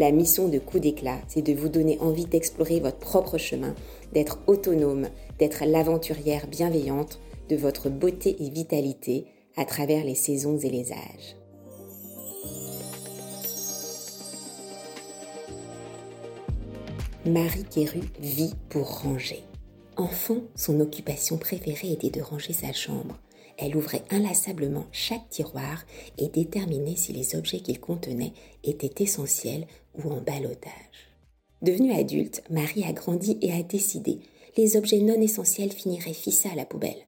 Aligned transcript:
La 0.00 0.12
mission 0.12 0.48
de 0.48 0.58
Coup 0.58 0.78
d'éclat, 0.78 1.18
c'est 1.28 1.42
de 1.42 1.52
vous 1.52 1.68
donner 1.68 1.98
envie 2.00 2.24
d'explorer 2.24 2.80
votre 2.80 2.96
propre 2.96 3.36
chemin, 3.36 3.74
d'être 4.14 4.38
autonome, 4.46 5.10
d'être 5.38 5.62
l'aventurière 5.66 6.46
bienveillante 6.46 7.20
de 7.50 7.56
votre 7.56 7.90
beauté 7.90 8.34
et 8.42 8.48
vitalité 8.48 9.26
à 9.58 9.66
travers 9.66 10.02
les 10.02 10.14
saisons 10.14 10.56
et 10.56 10.70
les 10.70 10.90
âges. 10.90 11.36
Marie 17.26 17.64
Quéru 17.64 18.00
vit 18.20 18.54
pour 18.70 19.02
ranger. 19.02 19.44
Enfant, 19.98 20.38
son 20.54 20.80
occupation 20.80 21.36
préférée 21.36 21.92
était 21.92 22.08
de 22.08 22.22
ranger 22.22 22.54
sa 22.54 22.72
chambre. 22.72 23.18
Elle 23.58 23.76
ouvrait 23.76 24.04
inlassablement 24.08 24.86
chaque 24.92 25.28
tiroir 25.28 25.84
et 26.16 26.28
déterminait 26.28 26.96
si 26.96 27.12
les 27.12 27.36
objets 27.36 27.60
qu'il 27.60 27.78
contenait 27.78 28.32
étaient 28.64 29.02
essentiels 29.04 29.66
ou 29.96 30.10
en 30.10 30.20
balotage. 30.20 30.72
Devenue 31.62 31.92
adulte, 31.92 32.42
Marie 32.50 32.84
a 32.84 32.92
grandi 32.92 33.38
et 33.42 33.52
a 33.52 33.62
décidé 33.62 34.20
les 34.56 34.76
objets 34.76 35.00
non 35.00 35.20
essentiels 35.20 35.72
finiraient 35.72 36.12
fissés 36.12 36.48
à 36.48 36.54
la 36.54 36.64
poubelle. 36.64 37.06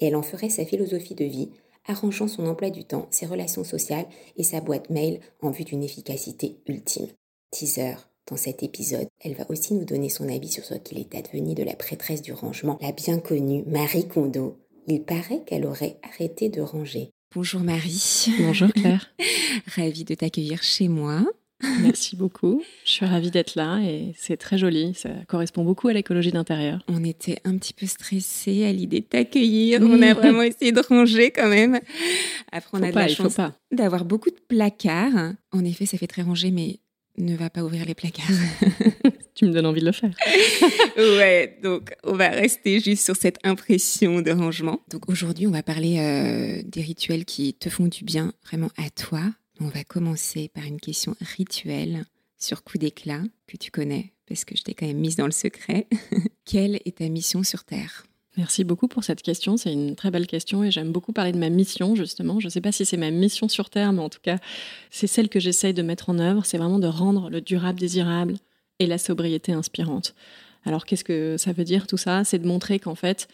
Et 0.00 0.06
elle 0.06 0.16
en 0.16 0.22
ferait 0.22 0.50
sa 0.50 0.64
philosophie 0.64 1.14
de 1.14 1.24
vie, 1.24 1.50
arrangeant 1.86 2.28
son 2.28 2.46
emploi 2.46 2.70
du 2.70 2.84
temps, 2.84 3.06
ses 3.10 3.26
relations 3.26 3.64
sociales 3.64 4.06
et 4.36 4.42
sa 4.42 4.60
boîte 4.60 4.90
mail 4.90 5.20
en 5.40 5.50
vue 5.50 5.64
d'une 5.64 5.82
efficacité 5.82 6.56
ultime. 6.66 7.08
Teaser. 7.50 7.94
Dans 8.28 8.36
cet 8.36 8.62
épisode, 8.62 9.08
elle 9.20 9.34
va 9.34 9.50
aussi 9.50 9.74
nous 9.74 9.84
donner 9.84 10.08
son 10.08 10.28
avis 10.28 10.48
sur 10.48 10.64
ce 10.64 10.74
qu'il 10.74 10.98
est 10.98 11.14
advenu 11.14 11.54
de 11.54 11.64
la 11.64 11.74
prêtresse 11.74 12.22
du 12.22 12.32
rangement, 12.32 12.78
la 12.80 12.92
bien 12.92 13.18
connue 13.18 13.64
Marie 13.66 14.06
Kondo. 14.06 14.58
Il 14.86 15.02
paraît 15.02 15.42
qu'elle 15.44 15.66
aurait 15.66 15.98
arrêté 16.02 16.48
de 16.48 16.60
ranger. 16.60 17.10
Bonjour 17.34 17.60
Marie. 17.60 18.26
Bonjour 18.38 18.68
Claire. 18.72 19.12
Ravie 19.74 20.04
de 20.04 20.14
t'accueillir 20.14 20.62
chez 20.62 20.86
moi. 20.86 21.24
Merci 21.82 22.16
beaucoup. 22.16 22.62
Je 22.84 22.90
suis 22.90 23.06
ravie 23.06 23.30
d'être 23.30 23.54
là 23.54 23.78
et 23.78 24.12
c'est 24.16 24.36
très 24.36 24.58
joli. 24.58 24.94
Ça 24.94 25.10
correspond 25.28 25.64
beaucoup 25.64 25.88
à 25.88 25.92
l'écologie 25.92 26.32
d'intérieur. 26.32 26.80
On 26.88 27.04
était 27.04 27.38
un 27.44 27.56
petit 27.56 27.72
peu 27.72 27.86
stressés 27.86 28.64
à 28.64 28.72
l'idée 28.72 29.00
de 29.00 29.06
t'accueillir. 29.06 29.80
On 29.82 30.02
a 30.02 30.14
vraiment 30.14 30.42
essayé 30.42 30.72
de 30.72 30.80
ranger 30.80 31.30
quand 31.30 31.48
même. 31.48 31.80
Après, 32.50 32.78
on 32.78 32.82
a 32.82 32.90
de 32.90 32.96
la 32.96 33.08
chance 33.08 33.36
d'avoir 33.70 34.04
beaucoup 34.04 34.30
de 34.30 34.40
placards. 34.48 35.34
En 35.52 35.64
effet, 35.64 35.86
ça 35.86 35.98
fait 35.98 36.06
très 36.06 36.22
rangé, 36.22 36.50
mais 36.50 36.80
ne 37.18 37.36
va 37.36 37.50
pas 37.50 37.62
ouvrir 37.62 37.84
les 37.84 37.94
placards. 37.94 38.26
tu 39.34 39.46
me 39.46 39.52
donnes 39.52 39.66
envie 39.66 39.80
de 39.80 39.86
le 39.86 39.92
faire. 39.92 40.14
ouais, 40.96 41.58
donc 41.62 41.94
on 42.04 42.14
va 42.14 42.28
rester 42.28 42.80
juste 42.80 43.04
sur 43.04 43.16
cette 43.16 43.38
impression 43.44 44.20
de 44.20 44.30
rangement. 44.30 44.80
Donc 44.90 45.08
aujourd'hui, 45.08 45.46
on 45.46 45.50
va 45.50 45.62
parler 45.62 45.98
euh, 45.98 46.62
des 46.64 46.82
rituels 46.82 47.24
qui 47.24 47.54
te 47.54 47.68
font 47.68 47.86
du 47.86 48.04
bien 48.04 48.32
vraiment 48.44 48.70
à 48.76 48.90
toi, 48.90 49.22
on 49.62 49.68
va 49.68 49.84
commencer 49.84 50.48
par 50.48 50.64
une 50.64 50.80
question 50.80 51.14
rituelle 51.20 52.04
sur 52.36 52.64
coup 52.64 52.78
d'éclat 52.78 53.20
que 53.46 53.56
tu 53.56 53.70
connais 53.70 54.12
parce 54.26 54.44
que 54.44 54.56
je 54.56 54.62
t'ai 54.62 54.74
quand 54.74 54.86
même 54.86 54.98
mise 54.98 55.16
dans 55.16 55.26
le 55.26 55.32
secret. 55.32 55.86
Quelle 56.44 56.76
est 56.84 56.98
ta 56.98 57.08
mission 57.08 57.42
sur 57.44 57.64
Terre? 57.64 58.04
Merci 58.36 58.64
beaucoup 58.64 58.88
pour 58.88 59.04
cette 59.04 59.22
question. 59.22 59.56
C'est 59.56 59.72
une 59.72 59.94
très 59.94 60.10
belle 60.10 60.26
question 60.26 60.64
et 60.64 60.70
j'aime 60.70 60.90
beaucoup 60.90 61.12
parler 61.12 61.32
de 61.32 61.38
ma 61.38 61.50
mission, 61.50 61.94
justement. 61.94 62.40
Je 62.40 62.46
ne 62.46 62.50
sais 62.50 62.62
pas 62.62 62.72
si 62.72 62.84
c'est 62.84 62.96
ma 62.96 63.10
mission 63.10 63.48
sur 63.48 63.68
Terre, 63.68 63.92
mais 63.92 64.00
en 64.00 64.08
tout 64.08 64.20
cas, 64.22 64.38
c'est 64.90 65.06
celle 65.06 65.28
que 65.28 65.38
j'essaye 65.38 65.74
de 65.74 65.82
mettre 65.82 66.08
en 66.08 66.18
œuvre. 66.18 66.44
C'est 66.44 66.58
vraiment 66.58 66.78
de 66.78 66.86
rendre 66.86 67.30
le 67.30 67.40
durable 67.40 67.78
désirable 67.78 68.36
et 68.78 68.86
la 68.86 68.98
sobriété 68.98 69.52
inspirante. 69.52 70.14
Alors, 70.64 70.86
qu'est-ce 70.86 71.04
que 71.04 71.36
ça 71.36 71.52
veut 71.52 71.64
dire 71.64 71.86
tout 71.86 71.98
ça? 71.98 72.24
C'est 72.24 72.38
de 72.38 72.46
montrer 72.46 72.78
qu'en 72.78 72.94
fait, 72.94 73.28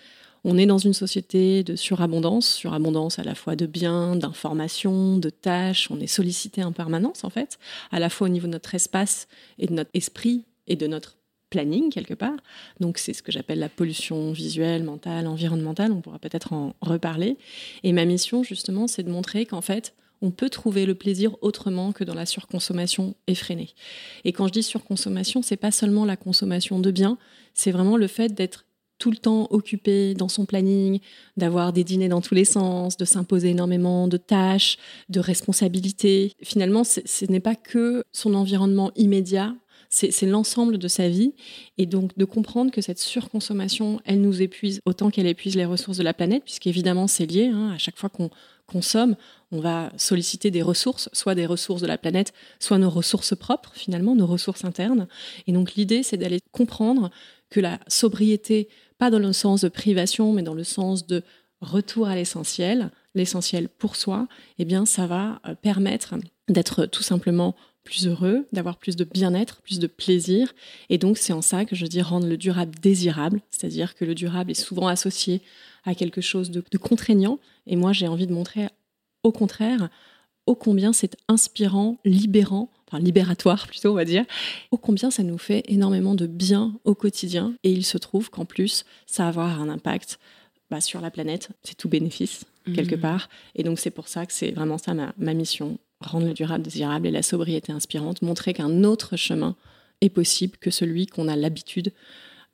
on 0.45 0.59
est 0.59 0.67
dans 0.67 0.79
une 0.79 0.95
société 0.95 1.63
de 1.63 1.77
surabondance, 1.77 2.49
surabondance 2.49 3.19
à 3.19 3.25
la 3.25 3.35
fois 3.35 3.57
de 3.57 3.67
biens, 3.67 4.17
d'informations, 4.17 5.19
de 5.19 5.31
tâches. 5.31 5.91
On 5.91 6.01
est 6.01 6.07
sollicité 6.07 6.63
en 6.65 6.73
permanence, 6.73 7.25
en 7.25 7.31
fait, 7.31 7.59
à 7.91 7.99
la 7.99 8.09
fois 8.09 8.27
au 8.27 8.31
niveau 8.31 8.47
de 8.47 8.53
notre 8.53 8.75
espace 8.75 9.29
et 9.59 9.67
de 9.67 9.75
notre 9.75 9.91
esprit 9.95 10.45
et 10.67 10.77
de 10.77 10.87
notre 10.87 11.17
planning 11.51 11.91
quelque 11.91 12.15
part. 12.15 12.37
Donc 12.81 12.99
c'est 12.99 13.15
ce 13.15 13.23
que 13.23 13.33
j'appelle 13.33 13.59
la 13.59 13.69
pollution 13.69 14.33
visuelle, 14.33 14.85
mentale, 14.85 15.27
environnementale. 15.27 15.93
On 15.93 16.01
pourra 16.01 16.19
peut-être 16.19 16.53
en 16.53 16.75
reparler. 16.81 17.37
Et 17.83 17.93
ma 17.93 18.05
mission, 18.05 18.43
justement, 18.43 18.87
c'est 18.87 19.03
de 19.03 19.11
montrer 19.11 19.47
qu'en 19.47 19.63
fait, 19.63 19.95
on 20.21 20.31
peut 20.31 20.51
trouver 20.51 20.85
le 20.85 20.95
plaisir 20.95 21.37
autrement 21.43 21.93
que 21.93 22.05
dans 22.05 22.15
la 22.15 22.27
surconsommation 22.27 23.15
effrénée. 23.27 23.71
Et 24.25 24.33
quand 24.33 24.49
je 24.49 24.53
dis 24.53 24.63
surconsommation, 24.63 25.43
c'est 25.43 25.57
pas 25.57 25.71
seulement 25.71 26.05
la 26.05 26.17
consommation 26.17 26.81
de 26.81 26.91
biens, 26.91 27.19
c'est 27.55 27.71
vraiment 27.71 27.97
le 27.97 28.09
fait 28.09 28.35
d'être 28.35 28.65
tout 28.99 29.11
le 29.11 29.17
temps 29.17 29.47
occupé 29.51 30.15
dans 30.15 30.29
son 30.29 30.45
planning, 30.45 31.01
d'avoir 31.37 31.73
des 31.73 31.85
dîners 31.85 32.09
dans 32.09 32.21
tous 32.21 32.35
les 32.35 32.45
sens, 32.45 32.97
de 32.97 33.05
s'imposer 33.05 33.51
énormément 33.51 34.09
de 34.09 34.17
tâches, 34.17 34.79
de 35.09 35.21
responsabilités. 35.21 36.33
Finalement, 36.43 36.85
ce 36.85 37.25
n'est 37.27 37.41
pas 37.41 37.55
que 37.55 38.05
son 38.13 38.35
environnement 38.35 38.91
immédiat, 38.97 39.55
c'est 39.91 40.27
l'ensemble 40.27 40.79
de 40.79 40.89
sa 40.89 41.09
vie. 41.09 41.33
Et 41.79 41.87
donc 41.87 42.17
de 42.19 42.25
comprendre 42.25 42.71
que 42.71 42.81
cette 42.81 42.99
surconsommation, 42.99 44.01
elle 44.05 44.21
nous 44.21 44.43
épuise 44.43 44.81
autant 44.85 45.11
qu'elle 45.11 45.27
épuise 45.27 45.57
les 45.57 45.65
ressources 45.65 45.99
de 45.99 46.03
la 46.03 46.15
planète, 46.15 46.45
puisqu'évidemment 46.45 47.07
c'est 47.07 47.27
lié. 47.27 47.47
Hein. 47.47 47.73
à 47.75 47.79
chaque 47.79 47.97
fois 47.97 48.09
qu'on 48.09 48.31
consomme, 48.67 49.17
on 49.51 49.61
va 49.61 49.91
solliciter 49.97 50.51
des 50.51 50.61
ressources, 50.61 51.09
soit 51.13 51.35
des 51.35 51.47
ressources 51.47 51.81
de 51.81 51.87
la 51.87 51.97
planète, 51.97 52.35
soit 52.59 52.77
nos 52.77 52.91
ressources 52.91 53.35
propres, 53.35 53.73
finalement, 53.75 54.15
nos 54.15 54.27
ressources 54.27 54.65
internes. 54.65 55.09
Et 55.47 55.53
donc 55.53 55.75
l'idée, 55.75 56.03
c'est 56.03 56.19
d'aller 56.19 56.41
comprendre 56.53 57.11
que 57.49 57.61
la 57.61 57.81
sobriété 57.89 58.69
pas 58.99 59.11
dans 59.11 59.19
le 59.19 59.33
sens 59.33 59.63
de 59.63 59.69
privation, 59.69 60.33
mais 60.33 60.43
dans 60.43 60.55
le 60.55 60.65
sens 60.65 61.07
de 61.07 61.23
retour 61.61 62.09
à 62.09 62.15
l'essentiel, 62.15 62.91
l'essentiel 63.15 63.69
pour 63.69 63.97
soi, 63.97 64.29
eh 64.59 64.65
bien, 64.65 64.87
ça 64.87 65.07
va 65.07 65.41
euh, 65.47 65.55
permettre 65.55 66.15
d'être 66.49 66.87
tout 66.87 67.03
simplement 67.03 67.55
plus 67.85 68.07
heureux, 68.07 68.47
d'avoir 68.53 68.77
plus 68.77 68.97
de 68.97 69.05
bien-être, 69.05 69.63
plus 69.63 69.79
de 69.79 69.87
plaisir. 69.87 70.55
Et 70.91 70.99
donc, 70.99 71.17
c'est 71.17 71.33
en 71.33 71.43
ça 71.43 71.65
que 71.65 71.75
je 71.75 71.87
dis 71.87 72.03
rendre 72.03 72.27
le 72.27 72.37
durable 72.37 72.75
désirable, 72.81 73.41
c'est-à-dire 73.51 73.95
que 73.95 74.05
le 74.05 74.15
durable 74.15 74.51
est 74.51 74.55
souvent 74.55 74.89
associé 74.89 75.41
à 75.85 75.95
quelque 75.95 76.21
chose 76.21 76.51
de, 76.51 76.63
de 76.71 76.79
contraignant. 76.79 77.39
Et 77.67 77.77
moi, 77.77 77.93
j'ai 77.93 78.09
envie 78.09 78.27
de 78.27 78.33
montrer 78.33 78.69
au 79.23 79.33
contraire 79.33 79.89
ô 80.47 80.55
combien 80.55 80.93
c'est 80.93 81.17
inspirant, 81.29 81.99
libérant 82.05 82.71
enfin 82.91 83.03
libératoire 83.03 83.67
plutôt, 83.67 83.91
on 83.91 83.95
va 83.95 84.05
dire, 84.05 84.25
ô 84.71 84.77
combien 84.77 85.11
ça 85.11 85.23
nous 85.23 85.39
fait 85.39 85.63
énormément 85.69 86.15
de 86.15 86.27
bien 86.27 86.75
au 86.85 86.95
quotidien. 86.95 87.55
Et 87.63 87.71
il 87.71 87.85
se 87.85 87.99
trouve 87.99 88.31
qu'en 88.31 88.45
plus, 88.45 88.85
ça 89.07 89.25
va 89.25 89.29
avoir 89.29 89.61
un 89.61 89.69
impact 89.69 90.19
bah, 90.71 90.81
sur 90.81 91.01
la 91.01 91.11
planète. 91.11 91.51
C'est 91.63 91.77
tout 91.77 91.89
bénéfice, 91.89 92.45
quelque 92.75 92.97
mmh. 92.97 93.01
part. 93.01 93.29
Et 93.55 93.63
donc, 93.63 93.79
c'est 93.79 93.91
pour 93.91 94.09
ça 94.09 94.27
que 94.27 94.33
c'est 94.33 94.51
vraiment 94.51 94.79
ça 94.79 94.95
ma, 94.95 95.13
ma 95.19 95.35
mission 95.35 95.79
rendre 96.01 96.27
le 96.27 96.35
durable 96.35 96.63
désirable 96.63 97.07
et 97.07 97.11
la 97.11 97.23
sobriété 97.23 97.73
inspirante, 97.73 98.23
montrer 98.23 98.55
qu'un 98.55 98.85
autre 98.85 99.17
chemin 99.17 99.57
est 100.01 100.11
possible 100.11 100.57
que 100.59 100.71
celui 100.71 101.07
qu'on 101.07 101.29
a 101.29 101.37
l'habitude 101.37 101.93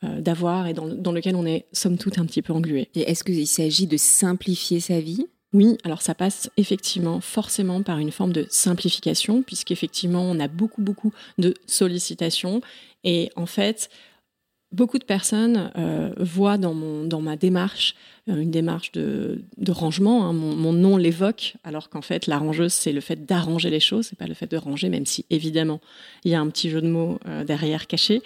euh, 0.03 0.21
d'avoir 0.21 0.67
et 0.67 0.73
dans, 0.73 0.87
dans, 0.89 1.13
lequel 1.13 1.37
on 1.37 1.47
est 1.47 1.67
somme 1.73 1.99
toute 1.99 2.19
un 2.19 2.25
petit 2.25 2.43
peu 2.43 2.53
englué. 2.53 2.89
Et 2.95 3.03
est-ce 3.03 3.23
qu'il 3.23 3.47
s'agit 3.47 3.87
de 3.87 3.97
simplifier 3.97 4.81
sa 4.81 5.01
vie? 5.01 5.27
Oui, 5.55 5.79
alors 5.85 6.03
ça 6.03 6.15
passe 6.15 6.51
effectivement 6.57 7.21
forcément 7.21 7.83
par 7.83 7.99
une 7.99 8.11
forme 8.11 8.33
de 8.33 8.47
simplification, 8.51 9.43
puisqu'effectivement 9.43 10.23
on 10.23 10.41
a 10.41 10.49
beaucoup 10.49 10.83
beaucoup 10.83 11.13
de 11.39 11.55
sollicitations. 11.67 12.61
Et 13.05 13.31
en 13.37 13.47
fait 13.47 13.89
beaucoup 14.73 14.99
de 14.99 15.05
personnes 15.05 15.71
euh, 15.77 16.13
voient 16.19 16.59
dans, 16.59 16.75
ma 16.75 17.37
démarche 17.37 17.95
une 18.27 18.51
démarche 18.51 18.93
de, 18.93 19.45
rangement. 19.69 20.27
Hein. 20.27 20.33
Mon, 20.33 20.73
nom 20.73 20.97
l'évoque, 20.97 21.55
alors 21.63 21.89
qu'en 21.89 22.03
fait, 22.03 22.27
la 22.27 22.39
rangeuse, 22.39 22.73
c'est 22.73 22.93
le 22.93 23.01
fait 23.01 23.27
d'arranger 23.27 23.71
les 23.71 23.81
choses, 23.81 24.07
c'est 24.09 24.19
pas 24.19 24.27
le 24.27 24.35
fait 24.35 24.51
de 24.51 24.57
ranger, 24.57 24.89
même 24.89 25.07
si 25.07 25.25
évidemment, 25.31 25.81
il 26.25 26.33
y 26.33 26.35
a 26.35 26.41
un 26.41 26.49
petit 26.49 26.71
jeu 26.71 26.81
de 26.81 26.89
mots 26.89 27.19
euh, 27.27 27.45
derrière 27.45 27.87
caché. 27.87 28.23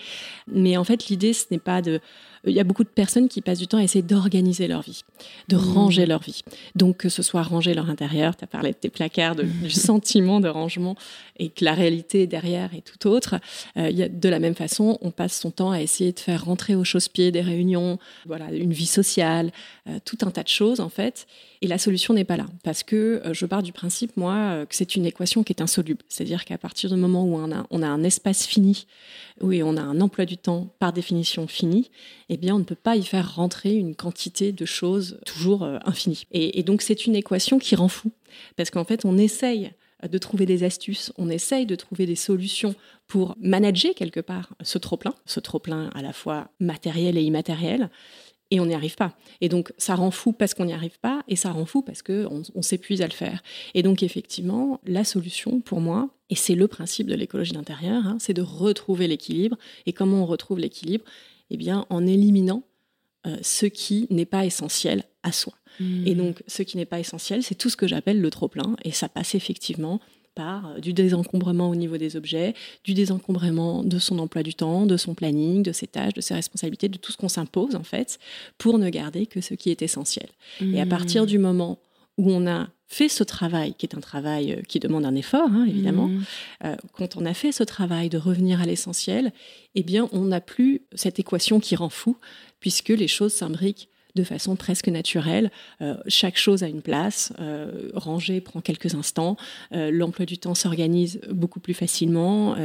Mais 0.46 0.76
en 0.76 0.84
fait, 0.84 1.08
l'idée, 1.08 1.32
ce 1.32 1.46
n'est 1.50 1.58
pas 1.58 1.82
de 1.82 2.00
il 2.46 2.52
y 2.52 2.60
a 2.60 2.64
beaucoup 2.64 2.84
de 2.84 2.88
personnes 2.88 3.28
qui 3.28 3.40
passent 3.40 3.58
du 3.58 3.66
temps 3.66 3.78
à 3.78 3.82
essayer 3.82 4.02
d'organiser 4.02 4.68
leur 4.68 4.82
vie, 4.82 5.02
de 5.48 5.56
mmh. 5.56 5.60
ranger 5.60 6.06
leur 6.06 6.22
vie. 6.22 6.42
Donc, 6.74 6.98
que 6.98 7.08
ce 7.08 7.22
soit 7.22 7.42
ranger 7.42 7.74
leur 7.74 7.90
intérieur, 7.90 8.36
tu 8.36 8.44
as 8.44 8.46
parlé 8.46 8.70
de 8.70 8.76
tes 8.76 8.90
placards, 8.90 9.36
du 9.62 9.70
sentiment 9.70 10.40
de 10.40 10.48
rangement, 10.48 10.96
et 11.38 11.48
que 11.48 11.64
la 11.64 11.74
réalité 11.74 12.26
derrière 12.26 12.74
est 12.74 12.82
tout 12.82 13.08
autre. 13.08 13.36
Euh, 13.76 13.90
y 13.90 14.02
a, 14.02 14.08
de 14.08 14.28
la 14.28 14.38
même 14.38 14.54
façon, 14.54 14.98
on 15.00 15.10
passe 15.10 15.38
son 15.38 15.50
temps 15.50 15.70
à 15.70 15.80
essayer 15.80 16.12
de 16.12 16.20
faire 16.20 16.44
rentrer 16.44 16.74
au 16.74 16.84
chausse-pied 16.84 17.30
des 17.30 17.40
réunions, 17.40 17.98
voilà, 18.26 18.50
une 18.52 18.72
vie 18.72 18.86
sociale, 18.86 19.52
euh, 19.87 19.87
tout 20.04 20.18
un 20.22 20.30
tas 20.30 20.42
de 20.42 20.48
choses 20.48 20.80
en 20.80 20.88
fait. 20.88 21.26
Et 21.62 21.66
la 21.66 21.78
solution 21.78 22.14
n'est 22.14 22.24
pas 22.24 22.36
là 22.36 22.46
parce 22.62 22.82
que 22.82 23.22
je 23.32 23.46
pars 23.46 23.62
du 23.62 23.72
principe 23.72 24.16
moi 24.16 24.66
que 24.66 24.74
c'est 24.74 24.96
une 24.96 25.06
équation 25.06 25.42
qui 25.42 25.52
est 25.52 25.62
insoluble. 25.62 26.02
C'est-à-dire 26.08 26.44
qu'à 26.44 26.58
partir 26.58 26.90
du 26.90 26.96
moment 26.96 27.24
où 27.24 27.36
on 27.70 27.82
a, 27.82 27.86
un 27.86 28.04
espace 28.04 28.46
fini, 28.46 28.86
où 29.40 29.52
on 29.52 29.76
a 29.76 29.82
un 29.82 30.00
emploi 30.00 30.24
du 30.24 30.36
temps 30.36 30.68
par 30.78 30.92
définition 30.92 31.46
fini, 31.46 31.90
eh 32.28 32.36
bien 32.36 32.54
on 32.54 32.58
ne 32.58 32.64
peut 32.64 32.74
pas 32.74 32.96
y 32.96 33.02
faire 33.02 33.34
rentrer 33.34 33.74
une 33.74 33.94
quantité 33.94 34.52
de 34.52 34.64
choses 34.64 35.18
toujours 35.24 35.64
infinie. 35.84 36.26
Et, 36.32 36.58
et 36.58 36.62
donc 36.62 36.82
c'est 36.82 37.06
une 37.06 37.16
équation 37.16 37.58
qui 37.58 37.74
rend 37.74 37.88
fou 37.88 38.10
parce 38.56 38.70
qu'en 38.70 38.84
fait 38.84 39.04
on 39.04 39.16
essaye 39.18 39.72
de 40.06 40.18
trouver 40.18 40.46
des 40.46 40.62
astuces, 40.62 41.12
on 41.18 41.28
essaye 41.28 41.66
de 41.66 41.74
trouver 41.74 42.06
des 42.06 42.14
solutions 42.14 42.74
pour 43.08 43.34
manager 43.40 43.94
quelque 43.94 44.20
part 44.20 44.54
ce 44.60 44.78
trop-plein, 44.78 45.14
ce 45.26 45.40
trop-plein 45.40 45.90
à 45.94 46.02
la 46.02 46.12
fois 46.12 46.48
matériel 46.60 47.18
et 47.18 47.22
immatériel, 47.22 47.90
et 48.50 48.60
on 48.60 48.66
n'y 48.66 48.74
arrive 48.74 48.96
pas. 48.96 49.16
Et 49.40 49.48
donc 49.48 49.72
ça 49.78 49.94
rend 49.94 50.10
fou 50.10 50.32
parce 50.32 50.54
qu'on 50.54 50.64
n'y 50.64 50.72
arrive 50.72 50.98
pas, 51.00 51.22
et 51.28 51.36
ça 51.36 51.50
rend 51.50 51.66
fou 51.66 51.82
parce 51.82 52.02
qu'on 52.02 52.42
on, 52.54 52.62
s'épuise 52.62 53.02
à 53.02 53.06
le 53.06 53.12
faire. 53.12 53.42
Et 53.74 53.82
donc 53.82 54.02
effectivement, 54.02 54.80
la 54.86 55.04
solution 55.04 55.60
pour 55.60 55.80
moi, 55.80 56.10
et 56.30 56.34
c'est 56.34 56.54
le 56.54 56.68
principe 56.68 57.06
de 57.06 57.14
l'écologie 57.14 57.52
d'intérieur, 57.52 58.06
hein, 58.06 58.16
c'est 58.20 58.34
de 58.34 58.42
retrouver 58.42 59.06
l'équilibre. 59.06 59.56
Et 59.86 59.92
comment 59.92 60.22
on 60.22 60.26
retrouve 60.26 60.58
l'équilibre? 60.58 61.04
Eh 61.50 61.56
bien 61.56 61.86
en 61.88 62.06
éliminant 62.06 62.62
euh, 63.26 63.36
ce 63.42 63.66
qui 63.66 64.06
n'est 64.10 64.26
pas 64.26 64.44
essentiel 64.44 65.04
à 65.22 65.32
soi. 65.32 65.54
Et 65.80 66.14
hmm. 66.14 66.18
donc, 66.18 66.42
ce 66.46 66.62
qui 66.62 66.76
n'est 66.76 66.86
pas 66.86 66.98
essentiel, 66.98 67.42
c'est 67.42 67.54
tout 67.54 67.70
ce 67.70 67.76
que 67.76 67.86
j'appelle 67.86 68.20
le 68.20 68.30
trop-plein. 68.30 68.76
Et 68.84 68.90
ça 68.90 69.08
passe 69.08 69.34
effectivement 69.34 70.00
par 70.38 70.68
euh, 70.68 70.78
du 70.78 70.92
désencombrement 70.92 71.68
au 71.68 71.74
niveau 71.74 71.96
des 71.98 72.16
objets, 72.16 72.54
du 72.84 72.94
désencombrement 72.94 73.82
de 73.82 73.98
son 73.98 74.20
emploi 74.20 74.44
du 74.44 74.54
temps, 74.54 74.86
de 74.86 74.96
son 74.96 75.14
planning, 75.14 75.64
de 75.64 75.72
ses 75.72 75.88
tâches, 75.88 76.14
de 76.14 76.20
ses 76.20 76.34
responsabilités, 76.34 76.88
de 76.88 76.96
tout 76.96 77.10
ce 77.10 77.16
qu'on 77.16 77.28
s'impose 77.28 77.74
en 77.74 77.82
fait, 77.82 78.20
pour 78.56 78.78
ne 78.78 78.88
garder 78.88 79.26
que 79.26 79.40
ce 79.40 79.54
qui 79.54 79.70
est 79.70 79.82
essentiel. 79.82 80.28
Et 80.60 80.80
à 80.80 80.86
partir 80.86 81.24
hmm. 81.24 81.26
du 81.26 81.38
moment 81.38 81.78
où 82.18 82.30
on 82.30 82.46
a 82.46 82.68
fait 82.86 83.08
ce 83.08 83.24
travail, 83.24 83.74
qui 83.76 83.84
est 83.84 83.96
un 83.96 84.00
travail 84.00 84.52
euh, 84.52 84.62
qui 84.62 84.78
demande 84.78 85.04
un 85.04 85.16
effort, 85.16 85.50
hein, 85.50 85.66
évidemment, 85.68 86.06
hmm. 86.06 86.22
euh, 86.64 86.76
quand 86.92 87.16
on 87.16 87.26
a 87.26 87.34
fait 87.34 87.52
ce 87.52 87.64
travail 87.64 88.08
de 88.08 88.18
revenir 88.18 88.60
à 88.60 88.64
l'essentiel, 88.64 89.32
eh 89.74 89.82
bien, 89.82 90.08
on 90.12 90.26
n'a 90.26 90.40
plus 90.40 90.82
cette 90.94 91.18
équation 91.18 91.58
qui 91.58 91.74
rend 91.74 91.90
fou, 91.90 92.16
puisque 92.60 92.90
les 92.90 93.08
choses 93.08 93.32
s'imbriquent 93.32 93.88
de 94.18 94.24
façon 94.24 94.56
presque 94.56 94.88
naturelle. 94.88 95.50
Euh, 95.80 95.96
chaque 96.06 96.36
chose 96.36 96.62
a 96.62 96.68
une 96.68 96.82
place. 96.82 97.32
Euh, 97.38 97.90
ranger 97.94 98.40
prend 98.40 98.60
quelques 98.60 98.94
instants. 98.94 99.36
Euh, 99.72 99.90
l'emploi 99.90 100.26
du 100.26 100.38
temps 100.38 100.54
s'organise 100.54 101.20
beaucoup 101.30 101.60
plus 101.60 101.74
facilement. 101.74 102.56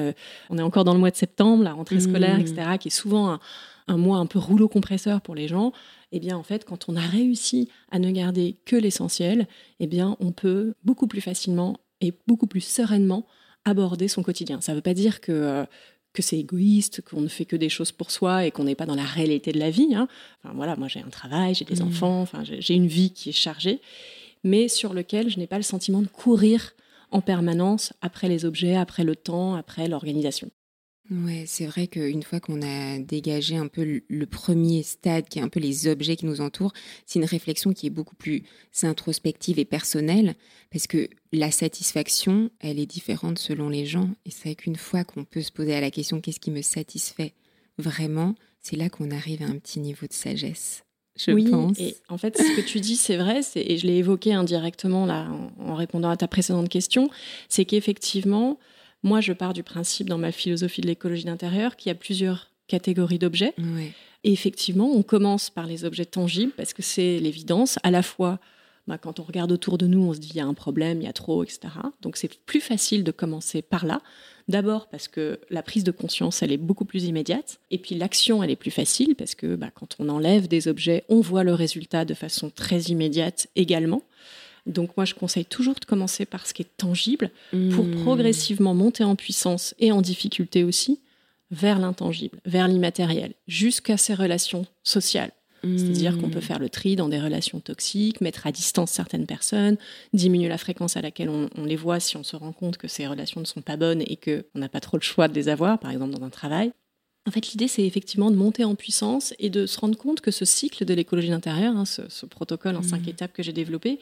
on 0.50 0.58
est 0.58 0.62
encore 0.62 0.84
dans 0.84 0.94
le 0.94 1.00
mois 1.00 1.12
de 1.12 1.16
septembre, 1.16 1.64
la 1.64 1.74
rentrée 1.74 2.00
scolaire, 2.00 2.40
etc., 2.40 2.64
mmh. 2.68 2.78
qui 2.80 2.88
est 2.88 2.92
souvent 2.92 3.40
un, 3.88 3.98
mois 3.98 4.18
un 4.18 4.26
peu 4.26 4.40
rouleau 4.40 4.68
compresseur 4.68 5.22
pour 5.22 5.36
les 5.36 5.48
gens. 5.48 5.72
Eh 6.12 6.20
bien, 6.20 6.38
en 6.38 6.44
fait, 6.44 6.66
quand 6.66 6.90
on 6.90 6.96
a 6.96 7.02
réussi 7.02 7.70
à 7.92 8.00
ne 8.00 8.12
garder 8.12 8.58
que 8.66 8.76
l'essentiel, 8.76 9.48
eh 9.80 9.88
bien, 9.88 10.18
on 10.20 10.32
peut 10.32 10.74
beaucoup 10.84 11.08
plus 11.08 11.22
facilement 11.22 11.78
et 12.02 12.14
beaucoup 12.28 12.48
plus 12.48 12.62
sereinement 12.62 13.26
aborder 13.66 14.08
son 14.08 14.24
quotidien. 14.24 14.60
Ça 14.62 14.74
ne 14.74 14.78
veut 14.78 14.82
pas 14.82 14.94
dire 14.94 15.22
que, 15.22 15.66
que 16.14 16.22
c'est 16.22 16.38
égoïste, 16.38 17.02
qu'on 17.02 17.22
ne 17.22 17.28
fait 17.28 17.46
que 17.46 17.56
des 17.56 17.70
choses 17.70 17.92
pour 17.92 18.12
soi 18.12 18.46
et 18.46 18.52
qu'on 18.52 18.64
n'est 18.64 18.76
pas 18.76 18.86
dans 18.86 18.96
la 18.96 19.04
réalité 19.04 19.52
de 19.52 19.60
la 19.60 19.70
vie. 19.70 19.96
Hein. 19.96 20.08
Enfin, 20.44 20.54
voilà, 20.56 20.76
moi 20.76 20.88
j'ai 20.88 21.02
un 21.02 21.10
travail, 21.10 21.56
j'ai 21.56 21.66
des 21.66 21.82
mmh. 21.82 21.88
enfants, 21.88 22.22
enfin, 22.22 22.44
j'ai 22.44 22.76
une 22.76 22.88
vie 22.88 23.12
qui 23.12 23.30
est 23.30 23.34
chargée, 23.34 23.82
mais 24.44 24.68
sur 24.68 24.94
lequel 24.94 25.30
je 25.30 25.40
n'ai 25.40 25.48
pas 25.48 25.58
le 25.58 25.64
sentiment 25.64 26.02
de 26.02 26.08
courir 26.08 26.74
en 27.12 27.22
permanence 27.22 27.94
après 28.02 28.28
les 28.28 28.46
objets, 28.46 28.76
après 28.76 29.04
le 29.04 29.16
temps, 29.16 29.56
après 29.56 29.88
l'organisation. 29.88 30.50
Ouais, 31.12 31.44
c'est 31.46 31.66
vrai 31.66 31.88
qu'une 31.88 32.24
fois 32.24 32.40
qu'on 32.40 32.62
a 32.62 32.98
dégagé 32.98 33.58
un 33.58 33.68
peu 33.68 34.02
le 34.08 34.26
premier 34.26 34.84
stade, 34.84 35.28
qui 35.28 35.40
est 35.40 35.42
un 35.42 35.50
peu 35.50 35.60
les 35.60 35.88
objets 35.88 36.16
qui 36.16 36.26
nous 36.26 36.40
entourent, 36.40 36.72
c'est 37.06 37.20
une 37.20 37.26
réflexion 37.26 37.74
qui 37.74 37.88
est 37.88 37.92
beaucoup 37.92 38.16
plus 38.16 38.44
introspective 38.84 39.60
et 39.60 39.66
personnelle, 39.66 40.36
parce 40.72 40.88
que 40.88 41.10
la 41.34 41.52
satisfaction, 41.52 42.50
elle 42.62 42.80
est 42.80 42.86
différente 42.86 43.38
selon 43.38 43.68
les 43.68 43.86
gens. 43.86 44.10
Et 44.26 44.32
c'est 44.32 44.44
vrai 44.44 44.56
qu'une 44.56 44.78
fois 44.78 45.04
qu'on 45.04 45.26
peut 45.26 45.42
se 45.42 45.52
poser 45.52 45.76
à 45.76 45.82
la 45.82 45.92
question 45.92 46.22
qu'est-ce 46.22 46.40
qui 46.40 46.52
me 46.52 46.62
satisfait 46.62 47.34
vraiment, 47.78 48.36
c'est 48.62 48.78
là 48.78 48.90
qu'on 48.90 49.12
arrive 49.12 49.44
à 49.44 49.48
un 49.48 49.58
petit 49.58 49.80
niveau 49.80 50.08
de 50.08 50.14
sagesse. 50.14 50.84
Je 51.16 51.32
oui, 51.32 51.50
pense. 51.50 51.80
et 51.80 51.96
en 52.10 52.18
fait, 52.18 52.38
ce 52.38 52.56
que 52.56 52.66
tu 52.66 52.80
dis, 52.80 52.96
c'est 52.96 53.18
vrai, 53.18 53.42
et 53.56 53.78
je 53.78 53.86
l'ai 53.86 53.98
évoqué 53.98 54.34
indirectement 54.34 55.06
là 55.06 55.30
en 55.60 55.76
répondant 55.76 56.10
à 56.10 56.18
ta 56.18 56.28
précédente 56.28 56.70
question, 56.70 57.10
c'est 57.50 57.66
qu'effectivement, 57.66 58.58
moi, 59.04 59.22
je 59.22 59.34
pars 59.34 59.54
du 59.54 59.64
principe 59.64 60.10
dans 60.10 60.18
ma 60.18 60.32
philosophie 60.32 60.82
de 60.82 60.88
l'écologie 60.88 61.26
d'intérieur 61.26 61.76
qu'il 61.76 61.90
y 61.90 61.92
a 61.92 61.96
plusieurs 61.96 62.50
catégories 62.68 63.20
d'objets. 63.20 63.54
Et 64.24 64.32
effectivement, 64.32 64.90
on 64.90 65.04
commence 65.04 65.50
par 65.50 65.66
les 65.66 65.84
objets 65.84 66.06
tangibles 66.06 66.54
parce 66.56 66.74
que 66.74 66.82
c'est 66.82 67.20
l'évidence. 67.20 67.78
À 67.84 67.92
la 67.92 68.02
fois, 68.02 68.40
bah, 68.88 68.98
quand 68.98 69.20
on 69.20 69.24
regarde 69.24 69.52
autour 69.52 69.78
de 69.78 69.88
nous, 69.88 70.02
on 70.02 70.14
se 70.14 70.20
dit 70.20 70.30
il 70.30 70.38
y 70.38 70.40
a 70.40 70.46
un 70.46 70.54
problème, 70.54 71.02
il 71.02 71.06
y 71.06 71.10
a 71.10 71.14
trop, 71.14 71.44
etc. 71.44 71.60
Donc 72.02 72.16
c'est 72.16 72.34
plus 72.46 72.62
facile 72.62 73.04
de 73.04 73.12
commencer 73.12 73.62
par 73.62 73.86
là. 73.86 74.02
D'abord 74.50 74.88
parce 74.88 75.08
que 75.08 75.40
la 75.50 75.64
prise 75.64 75.84
de 75.84 75.92
conscience, 75.92 76.42
elle 76.42 76.52
est 76.52 76.58
beaucoup 76.58 76.86
plus 76.86 77.06
immédiate. 77.06 77.60
Et 77.72 77.78
puis 77.78 77.96
l'action, 77.96 78.44
elle 78.44 78.52
est 78.52 78.58
plus 78.58 78.72
facile 78.72 79.16
parce 79.16 79.36
que 79.36 79.56
bah, 79.56 79.72
quand 79.74 79.96
on 80.00 80.10
enlève 80.10 80.48
des 80.48 80.68
objets, 80.68 81.04
on 81.10 81.22
voit 81.22 81.44
le 81.44 81.54
résultat 81.54 82.06
de 82.06 82.14
façon 82.14 82.50
très 82.50 82.82
immédiate 82.84 83.48
également. 83.56 84.04
Donc 84.66 84.96
moi, 84.96 85.06
je 85.06 85.14
conseille 85.14 85.46
toujours 85.46 85.76
de 85.76 85.86
commencer 85.86 86.26
par 86.26 86.48
ce 86.48 86.54
qui 86.54 86.62
est 86.62 86.78
tangible 86.78 87.32
pour 87.72 87.86
hmm. 87.86 88.04
progressivement 88.04 88.74
monter 88.74 89.04
en 89.04 89.16
puissance 89.16 89.76
et 89.80 89.92
en 89.92 90.02
difficulté 90.02 90.64
aussi 90.64 91.02
vers 91.52 91.80
l'intangible, 91.80 92.40
vers 92.46 92.68
l'immatériel, 92.68 93.34
jusqu'à 93.48 93.98
ces 93.98 94.14
relations 94.14 94.66
sociales. 94.84 95.32
C'est-à-dire 95.64 96.18
qu'on 96.18 96.30
peut 96.30 96.40
hmm. 96.40 96.42
faire 96.42 96.60
le 96.60 96.68
tri 96.68 96.98
dans 96.98 97.08
des 97.08 97.22
relations 97.22 97.62
toxiques, 97.62 98.20
mettre 98.20 98.48
à 98.48 98.52
distance 98.52 98.92
certaines 98.92 99.26
personnes, 99.26 99.78
diminuer 100.12 100.50
la 100.50 100.58
fréquence 100.58 100.98
à 100.98 101.02
laquelle 101.02 101.30
on, 101.30 101.50
on 101.56 101.64
les 101.64 101.78
voit 101.78 102.02
si 102.02 102.18
on 102.18 102.24
se 102.24 102.36
rend 102.36 102.52
compte 102.52 102.76
que 102.76 102.90
ces 102.90 103.08
relations 103.08 103.40
ne 103.40 103.46
sont 103.46 103.62
pas 103.62 103.78
bonnes 103.78 104.02
et 104.02 104.18
qu'on 104.18 104.60
n'a 104.60 104.68
pas 104.68 104.82
trop 104.82 104.98
le 104.98 105.04
choix 105.04 105.30
de 105.30 105.34
les 105.34 105.48
avoir, 105.48 105.80
par 105.80 105.92
exemple 105.92 106.18
dans 106.18 106.26
un 106.26 106.30
travail. 106.30 106.74
En 107.26 107.32
fait, 107.32 107.52
l'idée, 107.52 107.68
c'est 107.68 107.86
effectivement 107.86 108.32
de 108.32 108.36
monter 108.36 108.66
en 108.66 108.76
puissance 108.76 109.34
et 109.40 109.50
de 109.50 109.66
se 109.66 109.80
rendre 109.80 109.98
compte 109.98 110.20
que 110.20 110.32
ce 110.32 110.44
cycle 110.44 110.84
de 110.84 110.94
l'écologie 110.94 111.30
d'intérieur, 111.30 111.76
hein, 111.76 111.86
ce, 111.86 112.26
protocole 112.26 112.76
en 112.76 112.84
cinq 112.84 113.06
mmh. 113.06 113.10
étapes 113.10 113.34
que 113.34 113.44
j'ai 113.44 113.54
développé, 113.54 114.00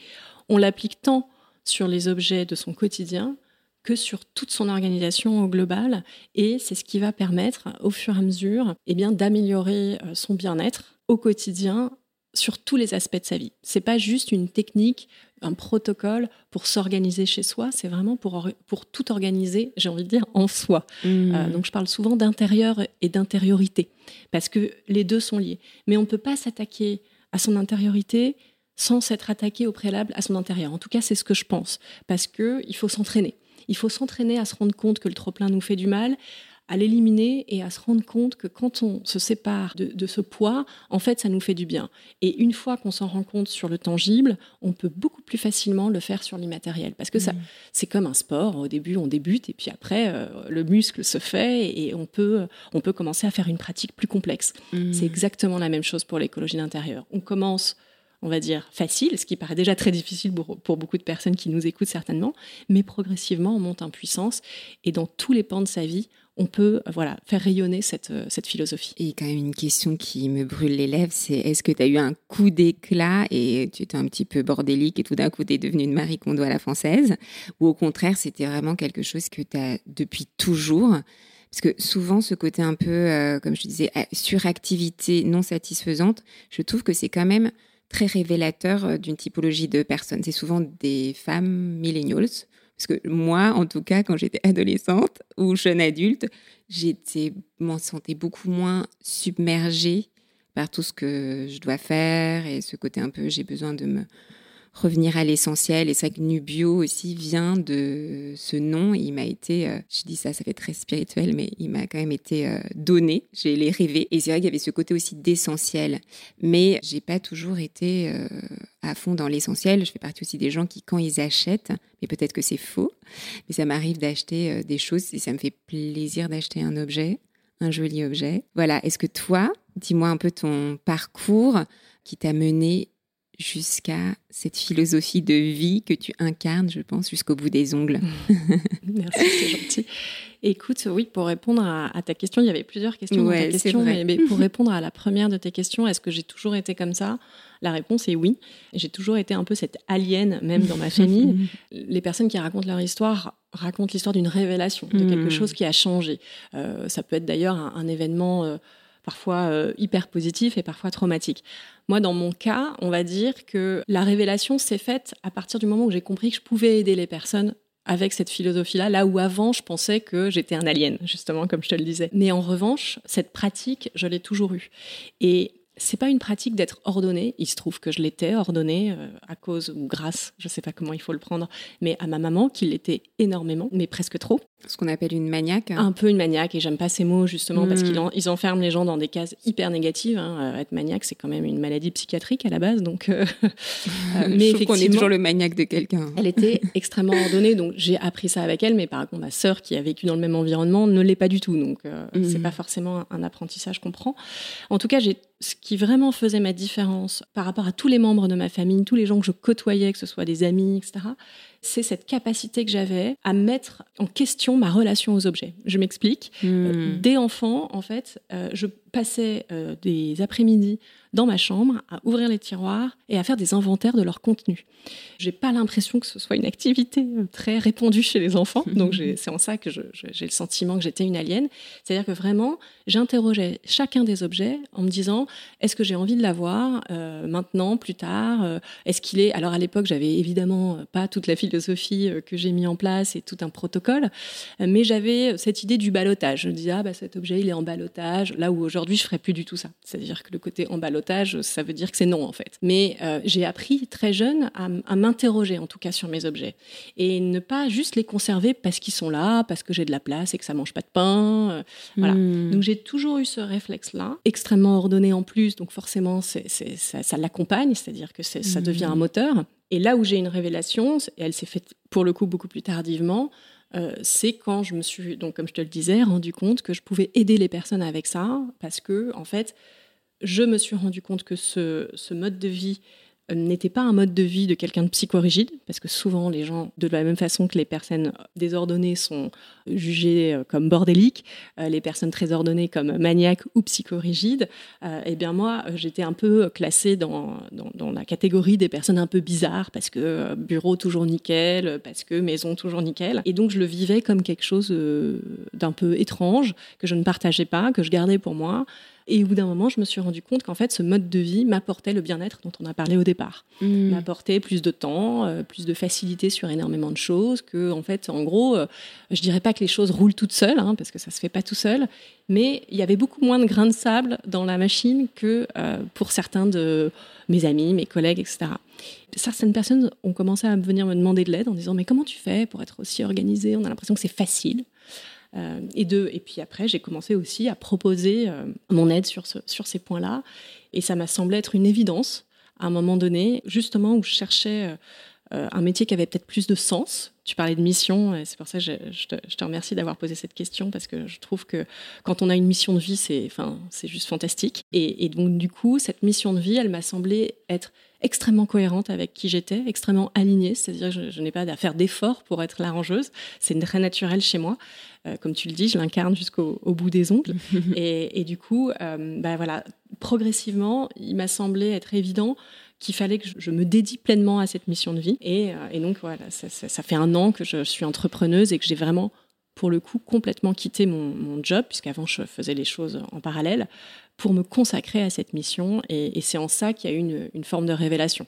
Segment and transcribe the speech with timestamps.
[0.49, 1.29] on l'applique tant
[1.63, 3.35] sur les objets de son quotidien
[3.83, 6.03] que sur toute son organisation au global.
[6.35, 10.13] Et c'est ce qui va permettre, au fur et à mesure, eh bien, d'améliorer euh,
[10.13, 11.91] son bien-être au quotidien
[12.33, 13.51] sur tous les aspects de sa vie.
[13.61, 15.09] C'est pas juste une technique,
[15.41, 20.09] un protocole pour s'organiser chez soi, c'est vraiment pour, pour tout organiser, j'ai envie de
[20.09, 20.85] dire, en soi.
[21.03, 21.35] Mmh.
[21.35, 23.89] Euh, donc je parle souvent d'intérieur et d'intériorité,
[24.31, 25.59] parce que les deux sont liés.
[25.87, 28.35] Mais on ne peut pas s'attaquer à son intériorité
[28.75, 30.73] sans s'être attaqué au préalable à son intérieur.
[30.73, 33.35] En tout cas, c'est ce que je pense, parce qu'il faut s'entraîner.
[33.67, 36.17] Il faut s'entraîner à se rendre compte que le trop-plein nous fait du mal,
[36.71, 40.65] à l'éliminer et à se rendre compte que quand on se sépare de, ce poids,
[40.89, 41.89] en fait, ça nous fait du bien.
[42.21, 45.89] Et une fois qu'on s'en rend compte sur le tangible, on peut beaucoup plus facilement
[45.89, 46.93] le faire sur l'immatériel.
[46.93, 47.41] Parce que ça, mmh.
[47.73, 48.55] c'est comme un sport.
[48.55, 52.47] Au début, on débute et puis après, euh, le muscle se fait et on peut,
[52.73, 54.53] on peut commencer à faire une pratique plus complexe.
[54.71, 54.93] Mmh.
[54.93, 57.05] C'est exactement la même chose pour l'écologie d'intérieur.
[57.11, 57.75] On commence
[58.23, 61.35] on va dire, facile, ce qui paraît déjà très difficile pour, pour, beaucoup de personnes
[61.35, 62.35] qui nous écoutent certainement,
[62.69, 64.43] mais progressivement, on monte en puissance
[64.83, 66.07] et dans tous les pans de sa vie,
[66.41, 68.93] on peut voilà, faire rayonner cette, euh, cette philosophie.
[68.97, 71.87] Et quand même une question qui me brûle les lèvres, c'est est-ce que tu as
[71.87, 75.43] eu un coup d'éclat et tu étais un petit peu bordélique et tout d'un coup
[75.43, 77.15] tu es devenue une Marie Kondo à la française?
[77.59, 80.97] Ou au contraire, c'était vraiment quelque chose que tu as depuis toujours?
[81.51, 86.61] Parce que souvent, ce côté un peu, euh, comme je disais, suractivité non satisfaisante, je
[86.61, 87.51] trouve que c'est quand même
[87.89, 90.23] très révélateur euh, d'une typologie de personnes.
[90.23, 92.47] C'est souvent des femmes millennials
[92.81, 96.27] parce que moi, en tout cas, quand j'étais adolescente ou jeune adulte,
[96.69, 100.09] j'étais, m'en sentais beaucoup moins submergée
[100.55, 103.85] par tout ce que je dois faire et ce côté un peu j'ai besoin de
[103.85, 104.03] me
[104.73, 105.89] revenir à l'essentiel.
[105.89, 108.93] Et ça que Nubio aussi vient de ce nom.
[108.93, 111.97] Il m'a été, euh, je dis ça, ça fait très spirituel, mais il m'a quand
[111.97, 113.25] même été euh, donné.
[113.33, 114.07] J'ai les rêvé.
[114.11, 115.99] Et c'est vrai qu'il y avait ce côté aussi d'essentiel.
[116.41, 118.27] Mais j'ai pas toujours été euh,
[118.81, 119.85] à fond dans l'essentiel.
[119.85, 122.91] Je fais partie aussi des gens qui, quand ils achètent, mais peut-être que c'est faux,
[123.47, 127.19] mais ça m'arrive d'acheter des choses et ça me fait plaisir d'acheter un objet,
[127.59, 128.45] un joli objet.
[128.55, 128.83] Voilà.
[128.85, 131.59] Est-ce que toi, dis-moi un peu ton parcours
[132.03, 132.90] qui t'a mené
[133.41, 137.99] jusqu'à cette philosophie de vie que tu incarnes, je pense, jusqu'au bout des ongles.
[138.83, 139.85] Merci, c'est gentil.
[140.43, 143.83] Écoute, oui, pour répondre à, ta question, il y avait plusieurs questions dans ta question,
[143.83, 146.93] mais, pour répondre à la première de tes questions, est-ce que j'ai toujours été comme
[146.93, 147.19] ça?
[147.61, 148.39] La réponse est oui.
[148.73, 151.49] J'ai toujours été un peu cette alien, même dans ma famille.
[151.71, 155.29] Les personnes qui racontent leur histoire racontent l'histoire d'une révélation, de quelque hmm.
[155.29, 156.19] chose qui a changé.
[156.53, 158.45] Euh, ça peut être d'ailleurs un, événement...
[158.45, 158.57] Euh,
[159.03, 161.43] parfois euh, hyper positif et parfois traumatique.
[161.87, 165.65] Moi, dans mon cas, on va dire que la révélation s'est faite à partir du
[165.65, 167.55] moment où j'ai compris que je pouvais aider les personnes
[167.85, 171.69] avec cette philosophie-là, là où avant je pensais que j'étais un alien, justement, comme je
[171.69, 172.09] te le disais.
[172.13, 174.69] Mais en revanche, cette pratique, je l'ai toujours eue.
[175.19, 177.33] Et c'est pas une pratique d'être ordonnée.
[177.37, 180.71] Il se trouve que je l'étais ordonnée euh, à cause ou grâce, je sais pas
[180.71, 181.49] comment il faut le prendre,
[181.81, 184.39] mais à ma maman qui l'était énormément, mais presque trop.
[184.67, 185.71] Ce qu'on appelle une maniaque.
[185.71, 188.09] Un peu une maniaque, et j'aime pas ces mots justement parce qu'ils hmm.
[188.13, 190.17] ils enferment les gens dans des cases hyper négatives.
[190.17, 190.53] Hein.
[190.55, 193.09] Euh, être maniaque, c'est quand même une maladie psychiatrique à la base, donc.
[193.09, 193.25] Euh,
[194.29, 196.11] mais effectivement, on est toujours le maniaque de quelqu'un.
[196.17, 198.75] Elle était extrêmement ordonnée, donc j'ai appris ça avec elle.
[198.75, 201.27] Mais par contre, ma sœur qui a vécu dans le même environnement ne l'est pas
[201.27, 201.79] du tout, donc
[202.13, 202.41] c'est hmm.
[202.41, 204.15] pas forcément un apprentissage qu'on prend.
[204.69, 207.99] En tout cas, j'ai ce qui vraiment faisait ma différence par rapport à tous les
[207.99, 210.77] membres de ma famille, tous les gens que je côtoyais, que ce soit des amis,
[210.77, 210.99] etc.,
[211.61, 215.53] c'est cette capacité que j'avais à mettre en question ma relation aux objets.
[215.65, 216.31] Je m'explique.
[216.41, 216.47] Hmm.
[216.47, 220.79] Euh, dès enfant, en fait, euh, je passais euh, des après-midi
[221.13, 224.65] dans ma chambre à ouvrir les tiroirs et à faire des inventaires de leur contenu.
[225.19, 229.29] J'ai pas l'impression que ce soit une activité très répandue chez les enfants, donc c'est
[229.29, 231.49] en ça que j'ai le sentiment que j'étais une alien.
[231.83, 235.27] C'est-à-dire que vraiment, j'interrogeais chacun des objets en me disant
[235.59, 239.33] est-ce que j'ai envie de l'avoir maintenant, plus tard Est-ce qu'il est?
[239.33, 243.21] Alors à l'époque, j'avais évidemment pas toute la philosophie que j'ai mis en place et
[243.21, 244.09] tout un protocole,
[244.59, 246.41] mais j'avais cette idée du balotage.
[246.41, 248.97] Je me disais ah bah cet objet il est en balotage, là où aujourd'hui Aujourd'hui,
[248.97, 249.69] je ferais plus du tout ça.
[249.85, 252.57] C'est-à-dire que le côté emballotage, ça veut dire que c'est non en fait.
[252.63, 256.55] Mais euh, j'ai appris très jeune à, m'interroger en tout cas sur mes objets
[256.97, 259.99] et ne pas juste les conserver parce qu'ils sont là, parce que j'ai de la
[259.99, 261.51] place et que ça mange pas de pain.
[261.51, 261.63] Euh,
[261.95, 262.15] voilà.
[262.15, 262.49] Hmm.
[262.49, 265.55] Donc j'ai toujours eu ce réflexe-là, extrêmement ordonné en plus.
[265.55, 266.39] Donc forcément, ça,
[267.03, 268.63] ça l'accompagne, c'est-à-dire que ça hmm.
[268.63, 269.45] devient un moteur.
[269.69, 272.63] Et là où j'ai une révélation, et elle s'est faite pour le coup beaucoup plus
[272.63, 273.29] tardivement,
[273.75, 276.73] euh, c'est quand je me suis, donc comme je te le disais, rendu compte que
[276.73, 279.55] je pouvais aider les personnes avec ça, parce que en fait,
[280.21, 282.81] je me suis rendu compte que ce mode de vie
[283.33, 286.71] n'était pas un mode de vie de quelqu'un de psychorigide, parce que souvent les gens,
[286.77, 289.31] de la même façon que les personnes désordonnées sont
[289.67, 291.23] jugées euh, comme bordéliques,
[291.59, 294.49] euh, les personnes très ordonnées comme maniaques ou psychorigides,
[294.83, 299.07] euh, eh bien moi j'étais un peu classée dans, dans, la catégorie des personnes un
[299.07, 303.59] peu bizarres, parce que bureau toujours nickel, parce que maison toujours nickel, et donc je
[303.59, 304.73] le vivais comme quelque chose
[305.53, 308.65] d'un peu étrange, que je ne partageais pas, que je gardais pour moi,
[309.07, 311.19] et au bout d'un moment, je me suis rendu compte qu'en fait, ce mode de
[311.19, 313.45] vie m'apportait le bien-être dont on a parlé au départ.
[313.59, 313.89] Hmm.
[313.89, 317.41] M'apportait plus de temps, euh, plus de facilité sur énormément de choses.
[317.41, 318.67] Que, en fait, en gros, euh,
[319.09, 321.29] je dirais pas que les choses roulent toutes seules, hein, parce que ça se fait
[321.29, 321.87] pas tout seul,
[322.29, 325.77] mais il y avait beaucoup moins de grains de sable dans la machine que euh,
[325.93, 326.91] pour certains de
[327.27, 328.51] mes amis, mes collègues, etc.
[329.15, 332.17] Certaines personnes ont commencé à venir me demander de l'aide en disant mais comment tu
[332.17, 334.63] fais pour être aussi organisé On a l'impression que c'est facile.
[335.35, 339.79] Euh, et, et puis après, j'ai commencé aussi à proposer euh, mon aide sur, ces
[339.79, 340.23] points-là.
[340.73, 342.25] Et ça m'a semblé être une évidence
[342.59, 344.77] à un moment donné, justement où je cherchais
[345.33, 347.13] euh, un métier qui avait peut-être plus de sens.
[347.23, 350.33] Tu parlais de mission, et c'est pour ça que je, te, remercie d'avoir posé cette
[350.33, 351.65] question, parce que je trouve que
[352.03, 353.29] quand on a une mission de vie, c'est
[353.85, 354.63] juste fantastique.
[354.73, 359.13] Et donc, du coup, cette mission de vie, elle m'a semblé être extrêmement cohérente avec
[359.13, 363.11] qui j'étais, extrêmement alignée, c'est-à-dire que je, n'ai pas à faire d'efforts pour être l'arrangeuse,
[363.39, 364.57] c'est très naturel chez moi.
[365.07, 367.35] Euh, comme tu le dis, je l'incarne jusqu'au bout des ongles.
[367.75, 369.63] et, du coup, euh, bah voilà,
[369.99, 372.35] progressivement, il m'a semblé être évident
[372.79, 375.17] qu'il fallait que je me dédie pleinement à cette mission de vie.
[375.21, 378.75] Et, euh, donc voilà, ça, fait un an que je suis entrepreneuse et que j'ai
[378.75, 379.11] vraiment
[379.53, 383.67] pour le coup complètement quitté mon, mon job, puisqu'avant je faisais les choses en parallèle,
[384.17, 385.81] pour me consacrer à cette mission.
[385.89, 388.25] Et, c'est en ça qu'il y a eu une, forme de révélation.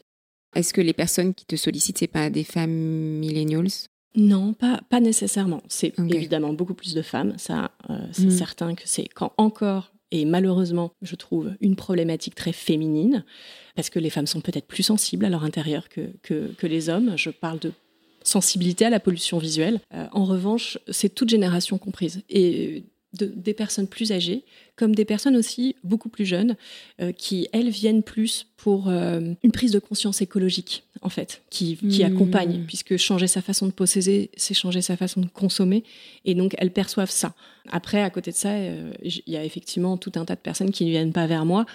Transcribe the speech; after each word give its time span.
Est-ce 0.55 0.73
que 0.73 0.81
les 0.81 0.93
personnes 0.93 1.33
qui 1.33 1.45
te 1.45 1.55
sollicitent, 1.55 1.97
c'est 1.97 2.07
pas 2.07 2.29
des 2.29 2.43
femmes 2.43 2.71
millennials 2.71 3.87
non, 4.15 4.53
pas, 4.53 4.79
pas 4.89 4.99
nécessairement. 4.99 5.63
C'est 5.67 5.97
évidemment 5.97 6.53
beaucoup 6.53 6.75
plus 6.75 6.93
de 6.93 7.01
femmes. 7.01 7.33
Ça, 7.37 7.71
euh, 7.89 7.97
c'est 8.11 8.25
hmm. 8.25 8.29
certain 8.29 8.75
que 8.75 8.83
c'est 8.85 9.07
quand 9.07 9.33
encore 9.37 9.91
est 10.11 10.25
malheureusement, 10.25 10.91
je 11.01 11.15
trouve, 11.15 11.51
une 11.59 11.75
problématique 11.75 12.35
très 12.35 12.53
féminine, 12.53 13.25
parce 13.75 13.89
que 13.89 13.97
les 13.99 14.11
femmes 14.11 14.27
sont 14.27 14.41
peut-être 14.41 14.67
plus 14.67 14.83
sensibles 14.83 15.25
à 15.25 15.29
leur 15.29 15.43
intérieur 15.43 15.89
que, 15.89 16.11
que, 16.21 16.67
les 16.67 16.89
hommes. 16.89 17.17
Je 17.17 17.31
parle 17.31 17.57
de 17.57 17.71
sensibilité 18.21 18.85
à 18.85 18.89
la 18.91 18.99
pollution 18.99 19.39
visuelle. 19.39 19.79
Euh, 19.93 20.05
en 20.11 20.25
revanche, 20.25 20.77
c'est 20.91 21.09
toute 21.09 21.29
génération 21.29 21.79
comprise. 21.79 22.21
Et 22.29 22.83
des 23.13 23.53
personnes 23.53 23.87
plus 23.87 24.11
âgées, 24.11 24.43
comme 24.75 24.95
des 24.95 25.05
personnes 25.05 25.35
aussi 25.35 25.75
beaucoup 25.83 26.09
plus 26.09 26.25
jeunes, 26.25 26.55
euh, 26.99 27.11
qui, 27.11 27.47
elles, 27.53 27.69
viennent 27.69 28.01
plus 28.01 28.47
pour 28.57 28.89
euh, 28.89 29.33
une 29.43 29.51
prise 29.51 29.71
de 29.71 29.79
conscience 29.79 30.21
écologique, 30.21 30.83
en 31.01 31.09
fait, 31.09 31.43
qui, 31.49 31.77
qui 31.77 32.03
mmh. 32.03 32.07
accompagne, 32.07 32.63
puisque 32.65 32.97
changer 32.97 33.27
sa 33.27 33.41
façon 33.41 33.67
de 33.67 33.71
posséder, 33.71 34.31
c'est 34.35 34.55
changer 34.55 34.81
sa 34.81 34.97
façon 34.97 35.21
de 35.21 35.27
consommer, 35.27 35.83
et 36.25 36.33
donc 36.33 36.55
elles 36.57 36.71
perçoivent 36.71 37.11
ça. 37.11 37.35
Après, 37.69 38.01
à 38.01 38.09
côté 38.09 38.31
de 38.31 38.35
ça, 38.35 38.53
euh, 38.53 38.93
il 39.03 39.21
y 39.27 39.37
a 39.37 39.45
effectivement 39.45 39.97
tout 39.97 40.11
un 40.15 40.25
tas 40.25 40.35
de 40.35 40.41
personnes 40.41 40.71
qui 40.71 40.85
ne 40.85 40.89
viennent 40.89 41.13
pas 41.13 41.27
vers 41.27 41.45
moi, 41.45 41.65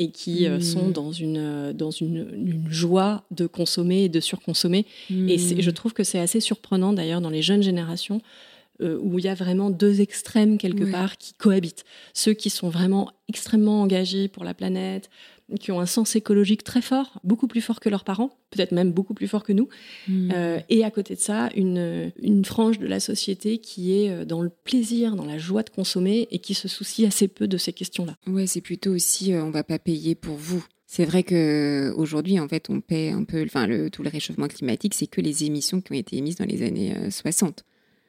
et 0.00 0.10
qui 0.10 0.48
mmh. 0.48 0.60
sont 0.60 0.90
dans, 0.90 1.10
une, 1.10 1.72
dans 1.72 1.90
une, 1.90 2.64
joie 2.70 3.24
de 3.32 3.48
consommer 3.48 4.04
et 4.04 4.08
de 4.08 4.20
surconsommer. 4.20 4.86
Et 5.10 5.36
mmh. 5.36 5.60
je 5.60 5.70
trouve 5.70 5.92
que 5.92 6.04
c'est 6.04 6.20
assez 6.20 6.38
surprenant 6.38 6.92
d'ailleurs 6.92 7.20
dans 7.20 7.30
les 7.30 7.42
jeunes 7.42 7.64
générations 7.64 8.22
euh, 8.80 8.98
où 9.00 9.18
il 9.18 9.24
y 9.24 9.28
a 9.28 9.34
vraiment 9.34 9.70
deux 9.70 10.00
extrêmes 10.00 10.58
quelque 10.58 10.84
part 10.90 11.16
qui 11.18 11.34
cohabitent. 11.34 11.84
Ceux 12.14 12.32
qui 12.32 12.50
sont 12.50 12.68
vraiment 12.68 13.10
extrêmement 13.28 13.82
engagés 13.82 14.28
pour 14.28 14.44
la 14.44 14.54
planète, 14.54 15.10
qui 15.58 15.72
ont 15.72 15.80
un 15.80 15.86
sens 15.86 16.14
écologique 16.14 16.62
très 16.62 16.82
fort, 16.82 17.18
beaucoup 17.24 17.48
plus 17.48 17.60
fort 17.60 17.80
que 17.80 17.88
leurs 17.88 18.04
parents, 18.04 18.38
peut-être 18.50 18.72
même 18.72 18.92
beaucoup 18.92 19.14
plus 19.14 19.28
fort 19.28 19.42
que 19.42 19.52
nous. 19.52 19.68
Hmm. 20.06 20.30
Euh, 20.32 20.60
et 20.68 20.84
à 20.84 20.90
côté 20.90 21.14
de 21.14 21.20
ça, 21.20 21.48
une, 21.56 22.12
une 22.22 22.44
frange 22.44 22.78
de 22.78 22.86
la 22.86 23.00
société 23.00 23.58
qui 23.58 23.98
est 23.98 24.10
euh, 24.10 24.24
dans 24.24 24.42
le 24.42 24.50
plaisir, 24.50 25.16
dans 25.16 25.24
la 25.24 25.38
joie 25.38 25.62
de 25.62 25.70
consommer 25.70 26.28
et 26.30 26.38
qui 26.38 26.54
se 26.54 26.68
soucie 26.68 27.06
assez 27.06 27.28
peu 27.28 27.48
de 27.48 27.56
ces 27.56 27.72
questions-là. 27.72 28.16
Ouais, 28.26 28.46
c'est 28.46 28.60
plutôt 28.60 28.92
aussi 28.92 29.32
on 29.34 29.50
va 29.50 29.64
pas 29.64 29.78
payer 29.78 30.14
pour 30.14 30.36
vous. 30.36 30.64
C'est 30.86 31.04
vrai 31.04 31.22
que 31.22 31.92
aujourd'hui, 31.96 32.38
en 32.40 32.48
fait, 32.48 32.70
on 32.70 32.80
paie 32.80 33.10
un 33.10 33.24
peu, 33.24 33.42
enfin, 33.44 33.66
le, 33.66 33.90
tout 33.90 34.02
le 34.02 34.08
réchauffement 34.08 34.48
climatique, 34.48 34.94
c'est 34.94 35.06
que 35.06 35.20
les 35.20 35.44
émissions 35.44 35.80
qui 35.80 35.92
ont 35.92 35.96
été 35.96 36.16
émises 36.16 36.36
dans 36.36 36.46
les 36.46 36.62
années 36.62 36.94
60. 37.10 37.64